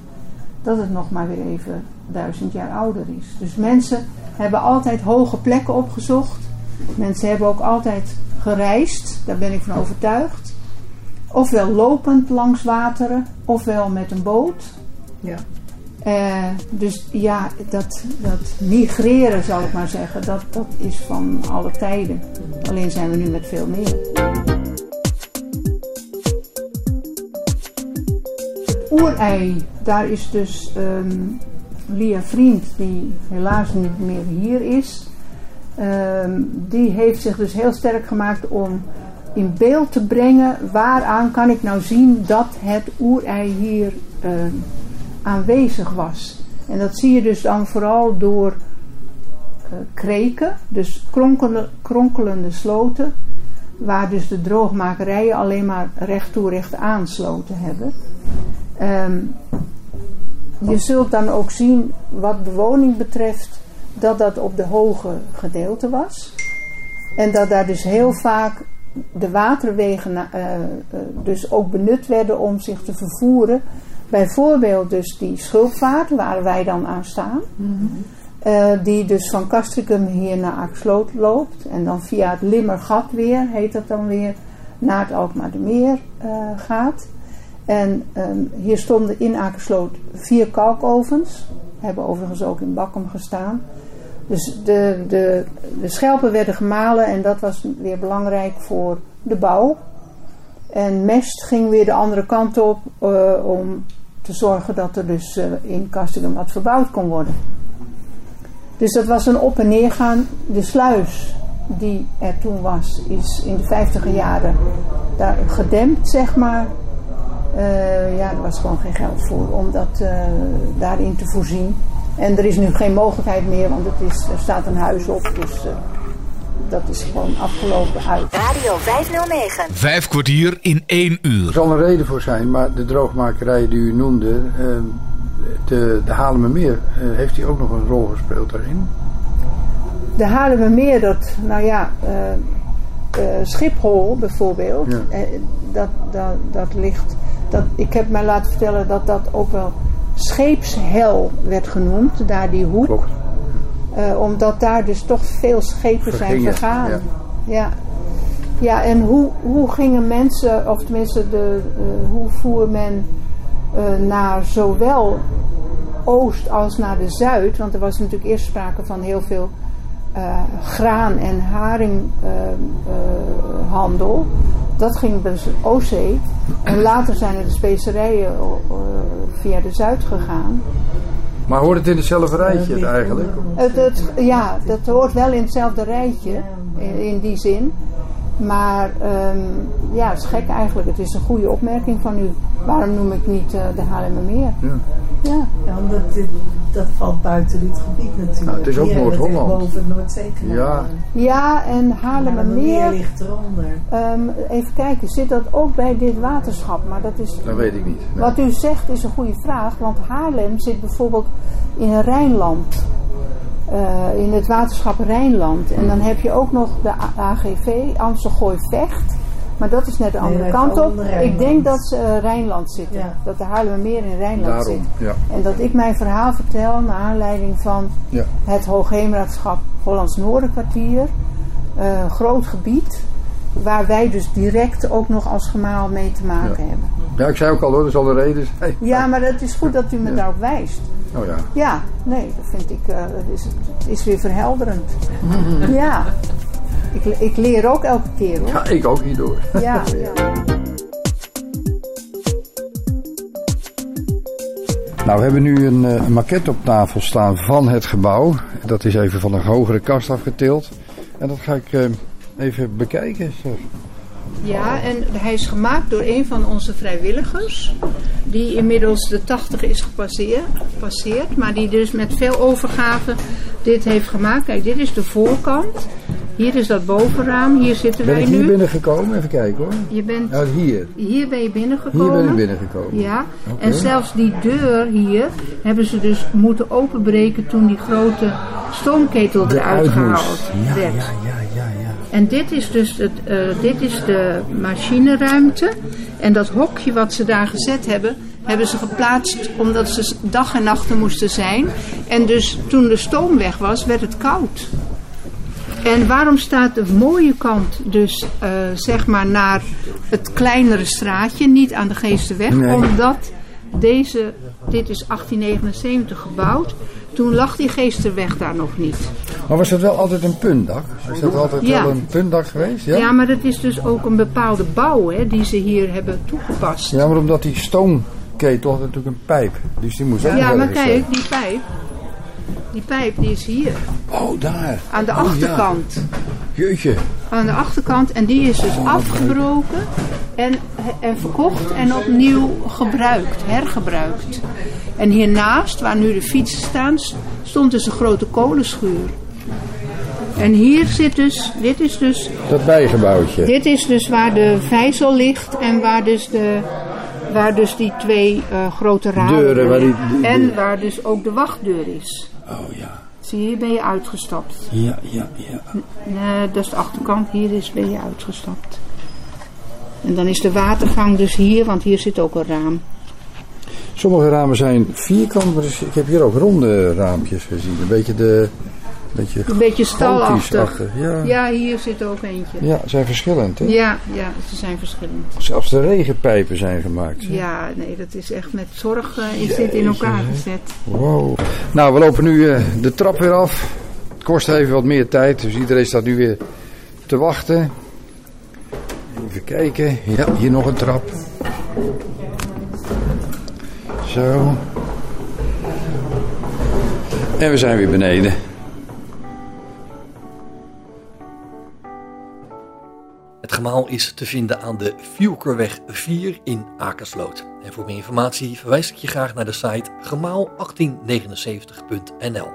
dat 0.63 0.77
het 0.77 0.93
nog 0.93 1.11
maar 1.11 1.29
weer 1.29 1.47
even 1.47 1.85
duizend 2.07 2.53
jaar 2.53 2.71
ouder 2.71 3.05
is. 3.19 3.27
Dus 3.39 3.55
mensen 3.55 4.07
hebben 4.37 4.61
altijd 4.61 5.01
hoge 5.01 5.37
plekken 5.37 5.75
opgezocht. 5.75 6.41
Mensen 6.95 7.29
hebben 7.29 7.49
ook 7.49 7.61
altijd 7.61 8.17
gereisd, 8.41 9.21
daar 9.27 9.39
ben 9.39 9.53
ik 9.53 9.63
van 9.63 9.77
overtuigd. 9.77 10.55
Ofwel 11.29 11.69
lopend 11.71 12.31
langs 12.31 12.63
wateren, 12.63 13.27
ofwel 13.45 13.89
met 13.89 14.11
een 14.11 14.23
boot. 14.23 14.65
Ja. 15.21 15.37
Uh, 16.07 16.45
dus 16.71 17.07
ja, 17.11 17.49
dat, 17.71 18.05
dat 18.19 18.55
migreren, 18.59 19.45
zal 19.45 19.61
ik 19.61 19.73
maar 19.73 19.89
zeggen, 19.89 20.25
dat, 20.25 20.45
dat 20.51 20.67
is 20.77 20.97
van 20.97 21.43
alle 21.51 21.71
tijden. 21.71 22.23
Alleen 22.69 22.91
zijn 22.91 23.11
we 23.11 23.17
nu 23.17 23.31
met 23.31 23.47
veel 23.47 23.67
meer. 23.67 23.97
Oerei, 28.93 29.67
daar 29.83 30.09
is 30.09 30.31
dus 30.31 30.73
um, 30.77 31.39
Lia 31.87 32.23
Vriend, 32.23 32.65
die 32.77 33.15
helaas 33.29 33.75
niet 33.75 33.99
meer 33.99 34.25
hier 34.41 34.61
is. 34.61 35.11
Um, 35.81 36.51
die 36.69 36.91
heeft 36.91 37.23
zich 37.23 37.37
dus 37.37 37.53
heel 37.53 37.73
sterk 37.73 38.07
gemaakt 38.07 38.49
om 38.49 38.83
in 39.35 39.55
beeld 39.59 39.93
te 39.93 40.07
brengen 40.07 40.57
waaraan 40.73 41.31
kan 41.31 41.51
ik 41.51 41.63
nou 41.63 41.81
zien 41.81 42.25
dat 42.27 42.47
het 42.59 42.83
oerei 43.01 43.53
hier 43.53 43.93
uh, 44.25 44.31
aanwezig 45.23 45.91
was. 45.91 46.41
En 46.69 46.79
dat 46.79 46.99
zie 46.99 47.15
je 47.15 47.23
dus 47.23 47.43
dan 47.43 47.67
vooral 47.67 48.19
door 48.19 48.55
uh, 48.57 49.79
kreken, 49.95 50.57
dus 50.69 51.07
kronkelende, 51.11 51.69
kronkelende 51.83 52.51
sloten, 52.51 53.15
waar 53.77 54.11
dus 54.11 54.29
de 54.29 54.41
droogmakerijen 54.41 55.37
alleen 55.37 55.67
maar 55.67 55.91
recht 55.95 56.33
toe 56.33 56.51
recht 56.51 56.75
aansloten 56.75 57.59
hebben. 57.59 57.93
Um, 58.83 59.35
je 60.59 60.79
zult 60.79 61.11
dan 61.11 61.29
ook 61.29 61.51
zien 61.51 61.93
wat 62.09 62.45
bewoning 62.45 62.97
betreft 62.97 63.61
dat 63.95 64.19
dat 64.19 64.39
op 64.39 64.57
de 64.57 64.65
hoge 64.65 65.09
gedeelte 65.33 65.91
was. 65.91 66.35
En 67.17 67.33
dat 67.33 67.49
daar 67.49 67.67
dus 67.67 67.83
heel 67.83 68.13
vaak 68.13 68.65
de 69.13 69.31
waterwegen 69.31 70.13
uh, 70.13 70.25
uh, 70.25 71.01
dus 71.23 71.51
ook 71.51 71.71
benut 71.71 72.07
werden 72.07 72.39
om 72.39 72.61
zich 72.61 72.83
te 72.83 72.95
vervoeren. 72.95 73.63
Bijvoorbeeld 74.09 74.91
dus 74.91 75.19
die 75.19 75.37
schulpvaart, 75.37 76.11
waar 76.11 76.43
wij 76.43 76.65
dan 76.65 76.87
aan 76.87 77.05
staan. 77.05 77.41
Mm 77.57 77.79
-hmm. 77.79 78.05
uh, 78.53 78.85
die 78.85 79.05
dus 79.05 79.31
van 79.31 79.47
Castricum 79.47 80.07
hier 80.07 80.37
naar 80.37 80.53
Aksloot 80.53 81.15
loopt. 81.15 81.67
En 81.67 81.85
dan 81.85 82.03
via 82.03 82.31
het 82.31 82.43
Limmergat 82.43 83.05
weer, 83.11 83.49
heet 83.49 83.73
dat 83.73 83.89
dan 83.89 84.07
weer, 84.07 84.35
naar 84.79 85.07
het 85.07 85.17
Alkmaar 85.17 85.51
de 85.51 85.59
Meer 85.59 85.99
gaat. 86.57 87.07
En 87.65 88.05
um, 88.17 88.51
hier 88.55 88.79
stonden 88.79 89.21
in 89.21 89.37
Akersloot 89.37 89.97
vier 90.13 90.47
kalkovens. 90.47 91.47
Hebben 91.81 92.09
overigens 92.09 92.43
ook 92.43 92.61
in 92.61 92.75
Bakkum 92.75 93.09
gestaan. 93.09 93.63
Dus 94.27 94.59
de, 94.65 95.05
de, 95.09 95.45
de 95.81 95.89
schelpen 95.89 96.33
werden 96.33 96.55
gemalen 96.55 97.07
en 97.07 97.23
dat 97.23 97.41
was 97.41 97.67
weer 97.79 97.99
belangrijk 97.99 98.53
voor 98.57 98.99
de 99.23 99.37
bouw. 99.37 99.77
En 100.71 101.05
mest 101.05 101.45
ging 101.45 101.71
weer 101.71 101.85
de 101.85 101.93
andere 101.93 102.27
kant 102.27 102.59
op 102.59 102.79
uh, 103.03 103.33
om 103.45 103.85
te 104.23 104.33
zorgen 104.33 104.75
dat 104.75 104.97
er 104.97 105.07
dus 105.07 105.37
uh, 105.37 105.45
in 105.63 105.89
Castricum 105.91 106.35
wat 106.35 106.53
verbouwd 106.53 106.91
kon 106.91 107.09
worden. 107.09 107.35
Dus 108.77 108.93
dat 108.93 109.05
was 109.05 109.27
een 109.27 109.39
op- 109.39 109.59
en 109.59 109.69
neergaan. 109.69 110.29
De 110.47 110.63
sluis 110.63 111.37
die 111.67 112.07
er 112.19 112.35
toen 112.41 112.61
was, 112.61 113.03
is 113.09 113.43
in 113.45 113.57
de 113.57 113.65
vijftiger 113.65 114.11
jaren 114.11 114.57
daar 115.17 115.39
gedempt, 115.47 116.09
zeg 116.09 116.37
maar. 116.37 116.67
Uh, 117.57 118.17
ja, 118.19 118.31
er 118.31 118.43
was 118.43 118.59
gewoon 118.59 118.79
geen 118.79 118.95
geld 118.95 119.27
voor 119.27 119.49
om 119.49 119.71
dat 119.71 120.01
uh, 120.03 120.09
daarin 120.79 121.17
te 121.17 121.25
voorzien. 121.27 121.77
En 122.17 122.39
er 122.39 122.45
is 122.45 122.57
nu 122.57 122.75
geen 122.75 122.95
mogelijkheid 122.95 123.49
meer, 123.49 123.69
want 123.69 123.85
het 123.85 124.11
is, 124.13 124.27
er 124.33 124.39
staat 124.39 124.67
een 124.67 124.77
huis 124.77 125.09
op. 125.09 125.33
Dus 125.41 125.65
uh, 125.65 125.73
dat 126.69 126.83
is 126.89 127.03
gewoon 127.03 127.35
afgelopen 127.41 128.01
uit. 128.09 128.27
Radio 128.31 128.77
509. 128.77 129.65
Vijf 129.73 130.09
kwartier 130.09 130.59
in 130.61 130.83
één 130.87 131.19
uur. 131.23 131.47
Er 131.47 131.53
zal 131.53 131.73
een 131.73 131.79
reden 131.79 132.07
voor 132.07 132.21
zijn, 132.21 132.51
maar 132.51 132.75
de 132.75 132.85
droogmakerij 132.85 133.69
die 133.69 133.79
u 133.79 133.93
noemde, 133.95 134.41
de, 135.65 136.01
de 136.05 136.13
Halemermeer, 136.13 136.79
heeft 136.95 137.35
die 137.35 137.47
ook 137.47 137.59
nog 137.59 137.71
een 137.71 137.87
rol 137.87 138.07
gespeeld 138.07 138.51
daarin? 138.51 138.89
De 140.17 140.27
Halemermeer, 140.27 141.01
dat, 141.01 141.37
nou 141.47 141.65
ja, 141.65 141.91
Schiphol 143.43 144.17
bijvoorbeeld, 144.21 144.87
ja. 144.91 145.19
dat, 145.73 145.89
dat, 146.11 146.35
dat 146.51 146.75
ligt 146.75 147.17
dat, 147.53 147.65
ik 147.75 147.93
heb 147.93 148.11
mij 148.11 148.25
laten 148.25 148.51
vertellen 148.51 148.89
dat 148.89 149.07
dat 149.07 149.21
ook 149.31 149.53
wel 149.53 149.73
scheepshel 150.15 151.31
werd 151.43 151.69
genoemd, 151.69 152.29
daar 152.29 152.51
die 152.51 152.65
hoek. 152.65 153.07
Uh, 153.99 154.21
omdat 154.21 154.61
daar 154.61 154.85
dus 154.85 155.03
toch 155.03 155.25
veel 155.25 155.61
schepen 155.61 156.03
Vergingen, 156.03 156.43
zijn 156.43 156.55
vergaan. 156.55 156.91
Ja. 156.91 157.01
ja. 157.45 157.69
Ja, 158.59 158.83
en 158.83 159.01
hoe, 159.01 159.31
hoe 159.43 159.71
gingen 159.71 160.07
mensen, 160.07 160.71
of 160.71 160.85
tenminste, 160.85 161.29
de, 161.31 161.61
hoe 162.11 162.29
voer 162.29 162.69
men 162.69 163.07
naar 164.07 164.45
zowel 164.45 165.19
oost 166.05 166.51
als 166.51 166.79
naar 166.79 166.99
de 166.99 167.11
zuid? 167.11 167.59
Want 167.59 167.75
er 167.75 167.81
was 167.81 167.99
natuurlijk 167.99 168.31
eerst 168.31 168.45
sprake 168.45 168.85
van 168.85 169.01
heel 169.01 169.21
veel 169.21 169.51
graan- 170.63 171.19
en 171.19 171.41
haringhandel. 171.41 174.27
dat 174.77 174.97
ging 174.97 175.23
dus 175.23 175.47
Oostzee. 175.63 176.21
En 176.63 176.83
later 176.83 177.15
zijn 177.15 177.37
er 177.37 177.45
de 177.45 177.51
specerijen 177.51 178.33
uh, 178.33 178.77
via 179.41 179.61
de 179.61 179.73
Zuid 179.73 180.05
gegaan. 180.05 180.63
Maar 181.47 181.61
hoort 181.61 181.79
het 181.79 181.89
in 181.89 181.97
hetzelfde 181.97 182.37
rijtje 182.37 182.87
eigenlijk? 182.87 183.29
Het, 183.55 183.77
het, 183.77 184.13
ja, 184.17 184.59
dat 184.67 184.79
hoort 184.87 185.13
wel 185.13 185.33
in 185.33 185.43
hetzelfde 185.43 185.83
rijtje, 185.83 186.41
in, 186.77 187.05
in 187.05 187.21
die 187.21 187.37
zin. 187.37 187.73
Maar 188.37 188.91
um, 189.35 189.69
ja, 189.93 190.09
het 190.09 190.19
is 190.19 190.25
gek 190.25 190.49
eigenlijk. 190.49 190.89
Het 190.89 190.99
is 190.99 191.15
een 191.15 191.21
goede 191.21 191.51
opmerking 191.51 192.01
van 192.01 192.19
u. 192.19 192.31
Waarom 192.67 192.95
noem 192.95 193.13
ik 193.13 193.27
niet 193.27 193.55
uh, 193.55 193.61
de 193.75 193.83
Haarlemmermeer? 193.83 194.53
Ja. 194.61 194.79
Ja. 195.23 195.47
ja, 195.67 195.77
omdat 195.79 196.13
dit, 196.15 196.29
dat 196.73 196.87
valt 196.97 197.23
buiten 197.23 197.61
dit 197.61 197.79
gebied 197.81 198.17
natuurlijk. 198.19 198.45
Nou, 198.45 198.59
het 198.59 198.67
is 198.67 198.79
ook 198.79 198.93
Noord-Holland. 198.95 199.49
boven 199.49 199.75
het 199.79 199.89
Noordzeekanaal. 199.89 200.57
Ja. 200.57 200.85
ja, 201.13 201.65
en 201.65 201.91
Haarlemmermeer 201.91 202.91
ligt 202.91 203.21
eronder. 203.21 203.79
Um, 203.93 204.31
even 204.49 204.73
kijken, 204.75 205.09
zit 205.09 205.29
dat 205.29 205.43
ook 205.51 205.75
bij 205.75 205.97
dit 205.99 206.21
waterschap? 206.21 206.89
Maar 206.89 207.03
dat 207.03 207.19
is... 207.19 207.39
Dat 207.45 207.55
weet 207.57 207.75
ik 207.75 207.85
niet. 207.87 208.01
Nee. 208.15 208.25
Wat 208.25 208.39
u 208.39 208.51
zegt 208.51 208.89
is 208.89 209.03
een 209.05 209.11
goede 209.11 209.35
vraag. 209.43 209.79
Want 209.79 209.99
Haarlem 210.09 210.59
zit 210.61 210.81
bijvoorbeeld 210.81 211.27
in 211.77 212.01
Rijnland. 212.01 212.85
eh, 213.69 214.19
in 214.21 214.33
het 214.33 214.47
waterschap 214.47 214.99
Rijnland. 214.99 215.73
En 215.73 215.87
dan 215.87 216.01
heb 216.01 216.21
je 216.21 216.33
ook 216.33 216.53
nog 216.53 216.69
de 216.83 216.93
AGV, 217.17 217.75
Amstelgooi 217.97 218.57
Vecht. 218.71 219.17
Maar 219.57 219.69
dat 219.69 219.87
is 219.87 219.99
net 219.99 220.13
de 220.13 220.19
andere 220.19 220.51
kant 220.51 220.79
op. 220.79 221.01
Ik 221.01 221.39
denk 221.39 221.65
dat 221.65 221.89
ze 221.89 221.97
uh, 221.97 222.19
Rijnland 222.19 222.73
zitten. 222.73 223.17
Dat 223.25 223.39
de 223.39 223.45
meer 223.83 224.05
in 224.05 224.19
Rijnland 224.19 224.67
zit. 224.67 224.81
Ja. 224.99 225.15
En 225.31 225.43
dat 225.43 225.55
ik 225.59 225.73
mijn 225.73 225.97
verhaal 225.97 226.33
vertel 226.33 226.81
naar 226.81 226.97
aanleiding 226.97 227.61
van 227.61 227.91
ja. 228.09 228.25
het 228.45 228.67
Hoogheemraadschap 228.67 229.59
Hollands 229.83 230.17
Noorderkwartier. 230.17 231.09
Uh, 231.79 232.11
groot 232.11 232.47
gebied. 232.47 233.05
Waar 233.53 233.87
wij 233.87 234.11
dus 234.11 234.33
direct 234.33 234.91
ook 234.91 235.09
nog 235.09 235.29
als 235.33 235.49
gemaal 235.49 235.89
mee 235.89 236.13
te 236.13 236.25
maken 236.25 236.69
hebben. 236.69 236.91
Ja, 237.17 237.27
ik 237.27 237.37
zei 237.37 237.51
ook 237.51 237.63
al 237.63 237.71
hoor, 237.71 237.79
dat 237.79 237.89
is 237.89 237.97
al 237.97 238.05
de 238.05 238.13
reden. 238.13 238.47
Ja, 238.79 239.07
maar 239.07 239.23
het 239.23 239.43
is 239.43 239.55
goed 239.55 239.73
dat 239.73 239.93
u 239.93 239.97
me 239.97 240.15
daarop 240.15 240.39
wijst. 240.39 240.81
Oh 241.15 241.27
ja. 241.27 241.37
Ja, 241.53 241.83
nee, 242.03 242.33
dat 242.37 242.47
vind 242.49 242.71
ik, 242.71 242.89
uh, 242.89 242.97
dat 242.97 243.25
is, 243.33 243.47
is 243.87 244.05
weer 244.05 244.19
verhelderend. 244.19 244.93
ja. 245.83 246.05
Ik, 246.93 247.19
ik 247.19 247.37
leer 247.37 247.71
ook 247.71 247.85
elke 247.85 248.09
keer 248.19 248.39
hoor. 248.39 248.49
Ja, 248.49 248.65
ik 248.65 248.87
ook 248.87 249.03
hierdoor. 249.03 249.39
Ja, 249.61 249.83
ja. 250.15 250.33
Nou, 255.07 255.19
we 255.19 255.23
hebben 255.23 255.43
nu 255.43 255.67
een, 255.67 255.85
eh, 255.85 255.95
een 255.95 256.13
maquette 256.13 256.51
op 256.51 256.65
tafel 256.65 257.01
staan 257.01 257.37
van 257.37 257.69
het 257.69 257.85
gebouw. 257.85 258.35
Dat 258.67 258.85
is 258.85 258.95
even 258.95 259.21
van 259.21 259.35
een 259.35 259.43
hogere 259.43 259.81
kast 259.81 260.11
afgetild. 260.11 260.69
En 261.19 261.29
dat 261.29 261.41
ga 261.41 261.55
ik 261.55 261.73
uh, 261.73 261.85
even 262.39 262.77
bekijken. 262.77 263.33
Zo. 263.43 263.57
Ja, 264.43 264.83
en 264.83 264.97
hij 265.13 265.33
is 265.33 265.47
gemaakt 265.47 265.91
door 265.91 266.01
een 266.01 266.27
van 266.27 266.47
onze 266.47 266.75
vrijwilligers. 266.75 267.75
Die 268.25 268.55
inmiddels 268.57 269.09
de 269.09 269.25
80 269.25 269.63
is 269.63 269.81
gepasseerd. 269.81 271.37
Maar 271.37 271.55
die 271.55 271.69
dus 271.69 271.91
met 271.91 272.15
veel 272.15 272.41
overgave 272.41 273.15
dit 273.63 273.85
heeft 273.85 274.09
gemaakt. 274.09 274.45
Kijk, 274.45 274.65
dit 274.65 274.79
is 274.79 274.95
de 274.95 275.03
voorkant. 275.03 275.87
Hier 276.37 276.55
is 276.55 276.67
dat 276.67 276.87
bovenraam, 276.87 277.61
hier 277.61 277.75
zitten 277.75 278.07
ben 278.07 278.15
wij 278.15 278.25
nu. 278.25 278.31
Ben 278.31 278.35
ik 278.35 278.41
hier 278.41 278.51
binnengekomen? 278.51 279.17
Even 279.17 279.29
kijken 279.29 279.65
hoor. 279.65 279.73
Je 279.89 280.03
bent, 280.03 280.31
ja, 280.31 280.45
hier. 280.45 280.87
Hier 280.97 281.29
ben 281.29 281.43
je 281.43 281.51
binnengekomen. 281.51 282.13
Hier 282.13 282.23
ben 282.23 282.29
ik 282.29 282.37
binnengekomen. 282.37 283.01
Ja, 283.01 283.25
en 283.59 283.75
zelfs 283.75 284.13
die 284.13 284.33
deur 284.43 284.87
hier 284.87 285.29
hebben 285.63 285.87
ze 285.87 286.01
dus 286.01 286.27
moeten 286.33 286.71
openbreken 286.71 287.47
toen 287.47 287.67
die 287.67 287.79
grote 287.79 288.33
stoomketel 288.73 289.51
eruit 289.51 289.89
gehaald 289.89 290.39
ja, 290.67 290.75
werd. 290.75 290.95
Ja, 290.95 291.01
ja, 291.25 291.37
ja, 291.55 291.65
ja. 291.81 291.95
En 292.11 292.27
dit 292.27 292.53
is 292.53 292.71
dus 292.71 292.97
het, 292.97 293.11
uh, 293.29 293.37
dit 293.61 293.81
is 293.81 294.05
de 294.05 294.41
machineruimte. 294.61 295.73
En 296.21 296.33
dat 296.33 296.49
hokje 296.49 296.93
wat 296.93 297.13
ze 297.13 297.25
daar 297.25 297.47
gezet 297.47 297.87
hebben, 297.87 298.17
hebben 298.43 298.67
ze 298.67 298.77
geplaatst 298.77 299.51
omdat 299.57 299.89
ze 299.89 300.15
dag 300.21 300.55
en 300.55 300.63
nacht 300.63 300.95
moesten 300.95 301.31
zijn. 301.31 301.69
En 302.09 302.27
dus 302.27 302.59
toen 302.69 302.89
de 302.89 302.97
stoom 302.97 303.39
weg 303.39 303.59
was, 303.59 303.85
werd 303.85 304.01
het 304.01 304.17
koud. 304.17 304.69
En 305.85 306.07
waarom 306.07 306.39
staat 306.39 306.75
de 306.75 306.85
mooie 306.93 307.35
kant 307.39 307.81
dus 307.85 308.25
uh, 308.43 308.49
zeg 308.75 309.07
maar 309.07 309.27
naar 309.27 309.63
het 310.09 310.33
kleinere 310.33 310.85
straatje, 310.85 311.49
niet 311.49 311.73
aan 311.73 311.89
de 311.89 311.95
Geestenweg? 311.95 312.75
Omdat 312.75 313.33
deze, 313.77 314.33
dit 314.69 314.89
is 314.89 315.05
1879 315.07 316.19
gebouwd, 316.19 316.75
toen 317.13 317.35
lag 317.35 317.57
die 317.57 317.69
Geesterweg 317.69 318.37
daar 318.39 318.55
nog 318.55 318.79
niet. 318.79 318.97
Maar 319.49 319.57
was 319.57 319.69
dat 319.69 319.81
wel 319.81 319.97
altijd 319.97 320.25
een 320.25 320.39
puntdak? 320.39 320.85
Is 321.13 321.21
dat 321.21 321.35
altijd 321.35 321.69
wel 321.69 321.91
een 321.91 322.07
puntdak 322.07 322.47
geweest? 322.47 322.85
Ja? 322.85 322.97
ja, 322.97 323.13
maar 323.13 323.27
dat 323.27 323.43
is 323.43 323.61
dus 323.61 323.85
ook 323.85 324.05
een 324.05 324.17
bepaalde 324.17 324.65
bouw 324.75 325.11
hè, 325.11 325.27
die 325.27 325.45
ze 325.45 325.57
hier 325.57 325.93
hebben 325.93 326.21
toegepast. 326.25 326.91
Ja, 326.91 327.07
maar 327.07 327.17
omdat 327.17 327.43
die 327.43 327.57
stoomketel 327.57 328.71
had 328.71 328.81
natuurlijk 328.81 329.07
een 329.07 329.23
pijp. 329.27 329.53
Dus 329.81 329.97
die 329.97 330.07
moest 330.07 330.27
ook 330.27 330.37
Ja, 330.37 330.55
maar 330.55 330.69
kijk, 330.69 331.05
die 331.13 331.23
pijp. 331.29 331.61
Die 332.73 332.83
pijp 332.87 333.15
die 333.19 333.31
is 333.31 333.45
hier. 333.45 333.73
Oh, 334.09 334.41
daar. 334.41 334.81
Aan 334.91 335.05
de 335.05 335.11
oh, 335.11 335.17
achterkant. 335.17 335.95
Ja. 335.95 336.19
Jeetje. 336.65 336.95
Aan 337.29 337.47
de 337.47 337.53
achterkant. 337.53 338.13
En 338.13 338.25
die 338.25 338.49
is 338.49 338.59
dus 338.59 338.77
oh, 338.77 338.95
afgebroken 338.95 339.87
en, 340.35 340.55
en 341.01 341.19
verkocht 341.19 341.71
en 341.71 341.95
opnieuw 341.95 342.51
gebruikt, 342.67 343.43
hergebruikt. 343.45 344.41
En 344.97 345.11
hiernaast, 345.11 345.81
waar 345.81 345.97
nu 345.97 346.13
de 346.13 346.23
fietsen 346.23 346.63
staan, 346.63 346.99
stond 347.43 347.71
dus 347.71 347.87
een 347.87 347.93
grote 347.93 348.27
kolenschuur. 348.27 349.11
En 350.39 350.53
hier 350.53 350.87
zit 350.87 351.17
dus, 351.17 351.53
dit 351.63 351.81
is 351.81 351.99
dus... 351.99 352.31
Dat 352.49 352.65
bijgebouwtje. 352.65 353.45
Dit 353.45 353.67
is 353.67 353.87
dus 353.87 354.09
waar 354.09 354.35
de 354.35 354.57
vijzel 354.69 355.15
ligt 355.15 355.59
en 355.59 355.81
waar 355.81 356.05
dus 356.05 356.29
de 356.29 356.61
waar 357.33 357.55
dus 357.55 357.77
die 357.77 357.93
twee 357.99 358.43
uh, 358.53 358.73
grote 358.73 359.11
ramen 359.11 359.39
Deuren, 359.39 359.69
waar 359.69 359.79
die, 359.79 359.95
die, 360.11 360.27
en 360.27 360.55
waar 360.55 360.81
dus 360.81 361.05
ook 361.05 361.25
de 361.25 361.33
wachtdeur 361.33 361.87
is. 362.01 362.31
Oh 362.49 362.77
ja. 362.77 363.03
Zie 363.21 363.41
je, 363.41 363.47
hier 363.47 363.59
ben 363.59 363.73
je 363.73 363.83
uitgestapt. 363.83 364.69
Ja, 364.71 364.99
ja, 365.03 365.29
ja. 365.35 365.61
Nee, 366.05 366.51
dat 366.51 366.65
is 366.65 366.71
de 366.71 366.77
achterkant. 366.77 367.29
Hier 367.31 367.53
is, 367.53 367.73
ben 367.73 367.91
je 367.91 367.99
uitgestapt. 367.99 368.81
En 370.05 370.15
dan 370.15 370.27
is 370.27 370.41
de 370.41 370.53
watergang 370.53 371.17
dus 371.17 371.37
hier, 371.37 371.65
want 371.65 371.83
hier 371.83 371.99
zit 371.99 372.19
ook 372.19 372.35
een 372.35 372.47
raam. 372.47 372.81
Sommige 373.95 374.29
ramen 374.29 374.57
zijn 374.57 374.87
vierkant, 374.93 375.55
maar 375.55 375.65
ik 375.65 375.95
heb 375.95 376.07
hier 376.07 376.23
ook 376.23 376.35
ronde 376.35 376.95
raampjes 376.95 377.45
gezien. 377.45 377.77
Een 377.81 377.89
beetje 377.89 378.15
de 378.15 378.49
beetje, 379.13 379.43
een 379.47 379.59
beetje 379.59 379.85
stalachtig. 379.85 380.83
Ja. 380.97 381.23
ja, 381.23 381.51
hier 381.51 381.79
zit 381.79 382.05
ook 382.05 382.23
eentje. 382.23 382.59
Ja, 382.61 382.81
ze 382.83 382.89
zijn 382.89 383.07
verschillend, 383.07 383.59
hè? 383.59 383.65
Ja, 383.65 383.99
ja, 384.13 384.33
ze 384.49 384.57
zijn 384.57 384.79
verschillend. 384.79 385.25
Zelfs 385.39 385.71
de 385.71 385.81
regenpijpen 385.81 386.59
zijn 386.59 386.83
gemaakt. 386.83 387.27
Hè? 387.27 387.35
Ja, 387.35 387.71
nee, 387.75 387.97
dat 387.97 388.15
is 388.15 388.33
echt 388.33 388.53
met 388.53 388.67
zorg 388.73 389.19
uh, 389.19 389.43
is 389.43 389.57
dit 389.57 389.73
in 389.73 389.87
elkaar 389.87 390.21
gezet. 390.33 390.61
Wow. 390.85 391.39
Nou, 391.73 391.95
we 391.95 392.01
lopen 392.01 392.25
nu 392.25 392.35
uh, 392.35 392.61
de 392.81 392.95
trap 392.95 393.19
weer 393.19 393.33
af. 393.33 393.77
Het 394.15 394.25
kost 394.25 394.49
even 394.49 394.73
wat 394.73 394.85
meer 394.85 395.09
tijd, 395.09 395.43
dus 395.43 395.55
iedereen 395.55 395.87
staat 395.87 396.05
nu 396.05 396.17
weer 396.17 396.37
te 397.07 397.17
wachten. 397.17 397.71
Even 399.29 399.45
kijken. 399.45 399.99
Ja, 400.05 400.35
hier 400.39 400.51
nog 400.51 400.67
een 400.67 400.75
trap. 400.75 401.11
Zo. 404.07 404.57
En 407.39 407.51
we 407.51 407.57
zijn 407.57 407.77
weer 407.77 407.91
beneden. 407.91 408.35
Gemaal 413.53 413.89
is 413.89 414.13
te 414.13 414.27
vinden 414.27 414.61
aan 414.61 414.79
de 414.79 414.95
Vielkerweg 415.15 415.79
4 415.87 416.39
in 416.45 416.67
Akersloot. 416.79 417.47
En 417.65 417.73
voor 417.73 417.85
meer 417.85 417.97
informatie 417.97 418.59
verwijs 418.59 418.91
ik 418.91 418.97
je 418.97 419.07
graag 419.07 419.35
naar 419.35 419.45
de 419.45 419.53
site 419.53 419.91
gemaal1879.nl. 420.03 422.49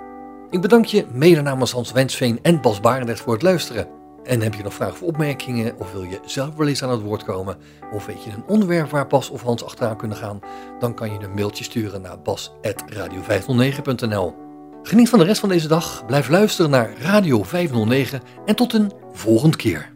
Ik 0.49 0.61
bedank 0.61 0.85
je 0.85 1.05
mede 1.11 1.41
namens 1.41 1.71
Hans 1.71 1.91
Wensveen 1.91 2.39
en 2.41 2.61
Bas 2.61 2.79
Barendrecht 2.79 3.19
voor 3.19 3.33
het 3.33 3.41
luisteren. 3.41 3.87
En 4.23 4.41
heb 4.41 4.53
je 4.53 4.63
nog 4.63 4.73
vragen 4.73 4.93
of 4.93 5.01
opmerkingen 5.01 5.79
of 5.79 5.91
wil 5.91 6.03
je 6.03 6.19
zelf 6.25 6.55
wel 6.55 6.67
eens 6.67 6.83
aan 6.83 6.91
het 6.91 7.01
woord 7.01 7.23
komen? 7.23 7.57
Of 7.93 8.05
weet 8.05 8.23
je 8.23 8.31
een 8.31 8.47
onderwerp 8.47 8.89
waar 8.89 9.07
Bas 9.07 9.29
of 9.29 9.41
Hans 9.41 9.63
achteraan 9.63 9.97
kunnen 9.97 10.17
gaan? 10.17 10.39
Dan 10.79 10.93
kan 10.93 11.11
je 11.11 11.19
een 11.19 11.33
mailtje 11.33 11.63
sturen 11.63 12.01
naar 12.01 12.21
bas.radio509.nl 12.21 14.35
Geniet 14.83 15.09
van 15.09 15.19
de 15.19 15.25
rest 15.25 15.39
van 15.39 15.49
deze 15.49 15.67
dag, 15.67 16.05
blijf 16.05 16.29
luisteren 16.29 16.71
naar 16.71 16.93
Radio 16.99 17.43
509 17.43 18.21
en 18.45 18.55
tot 18.55 18.73
een 18.73 18.91
volgende 19.11 19.57
keer. 19.57 19.95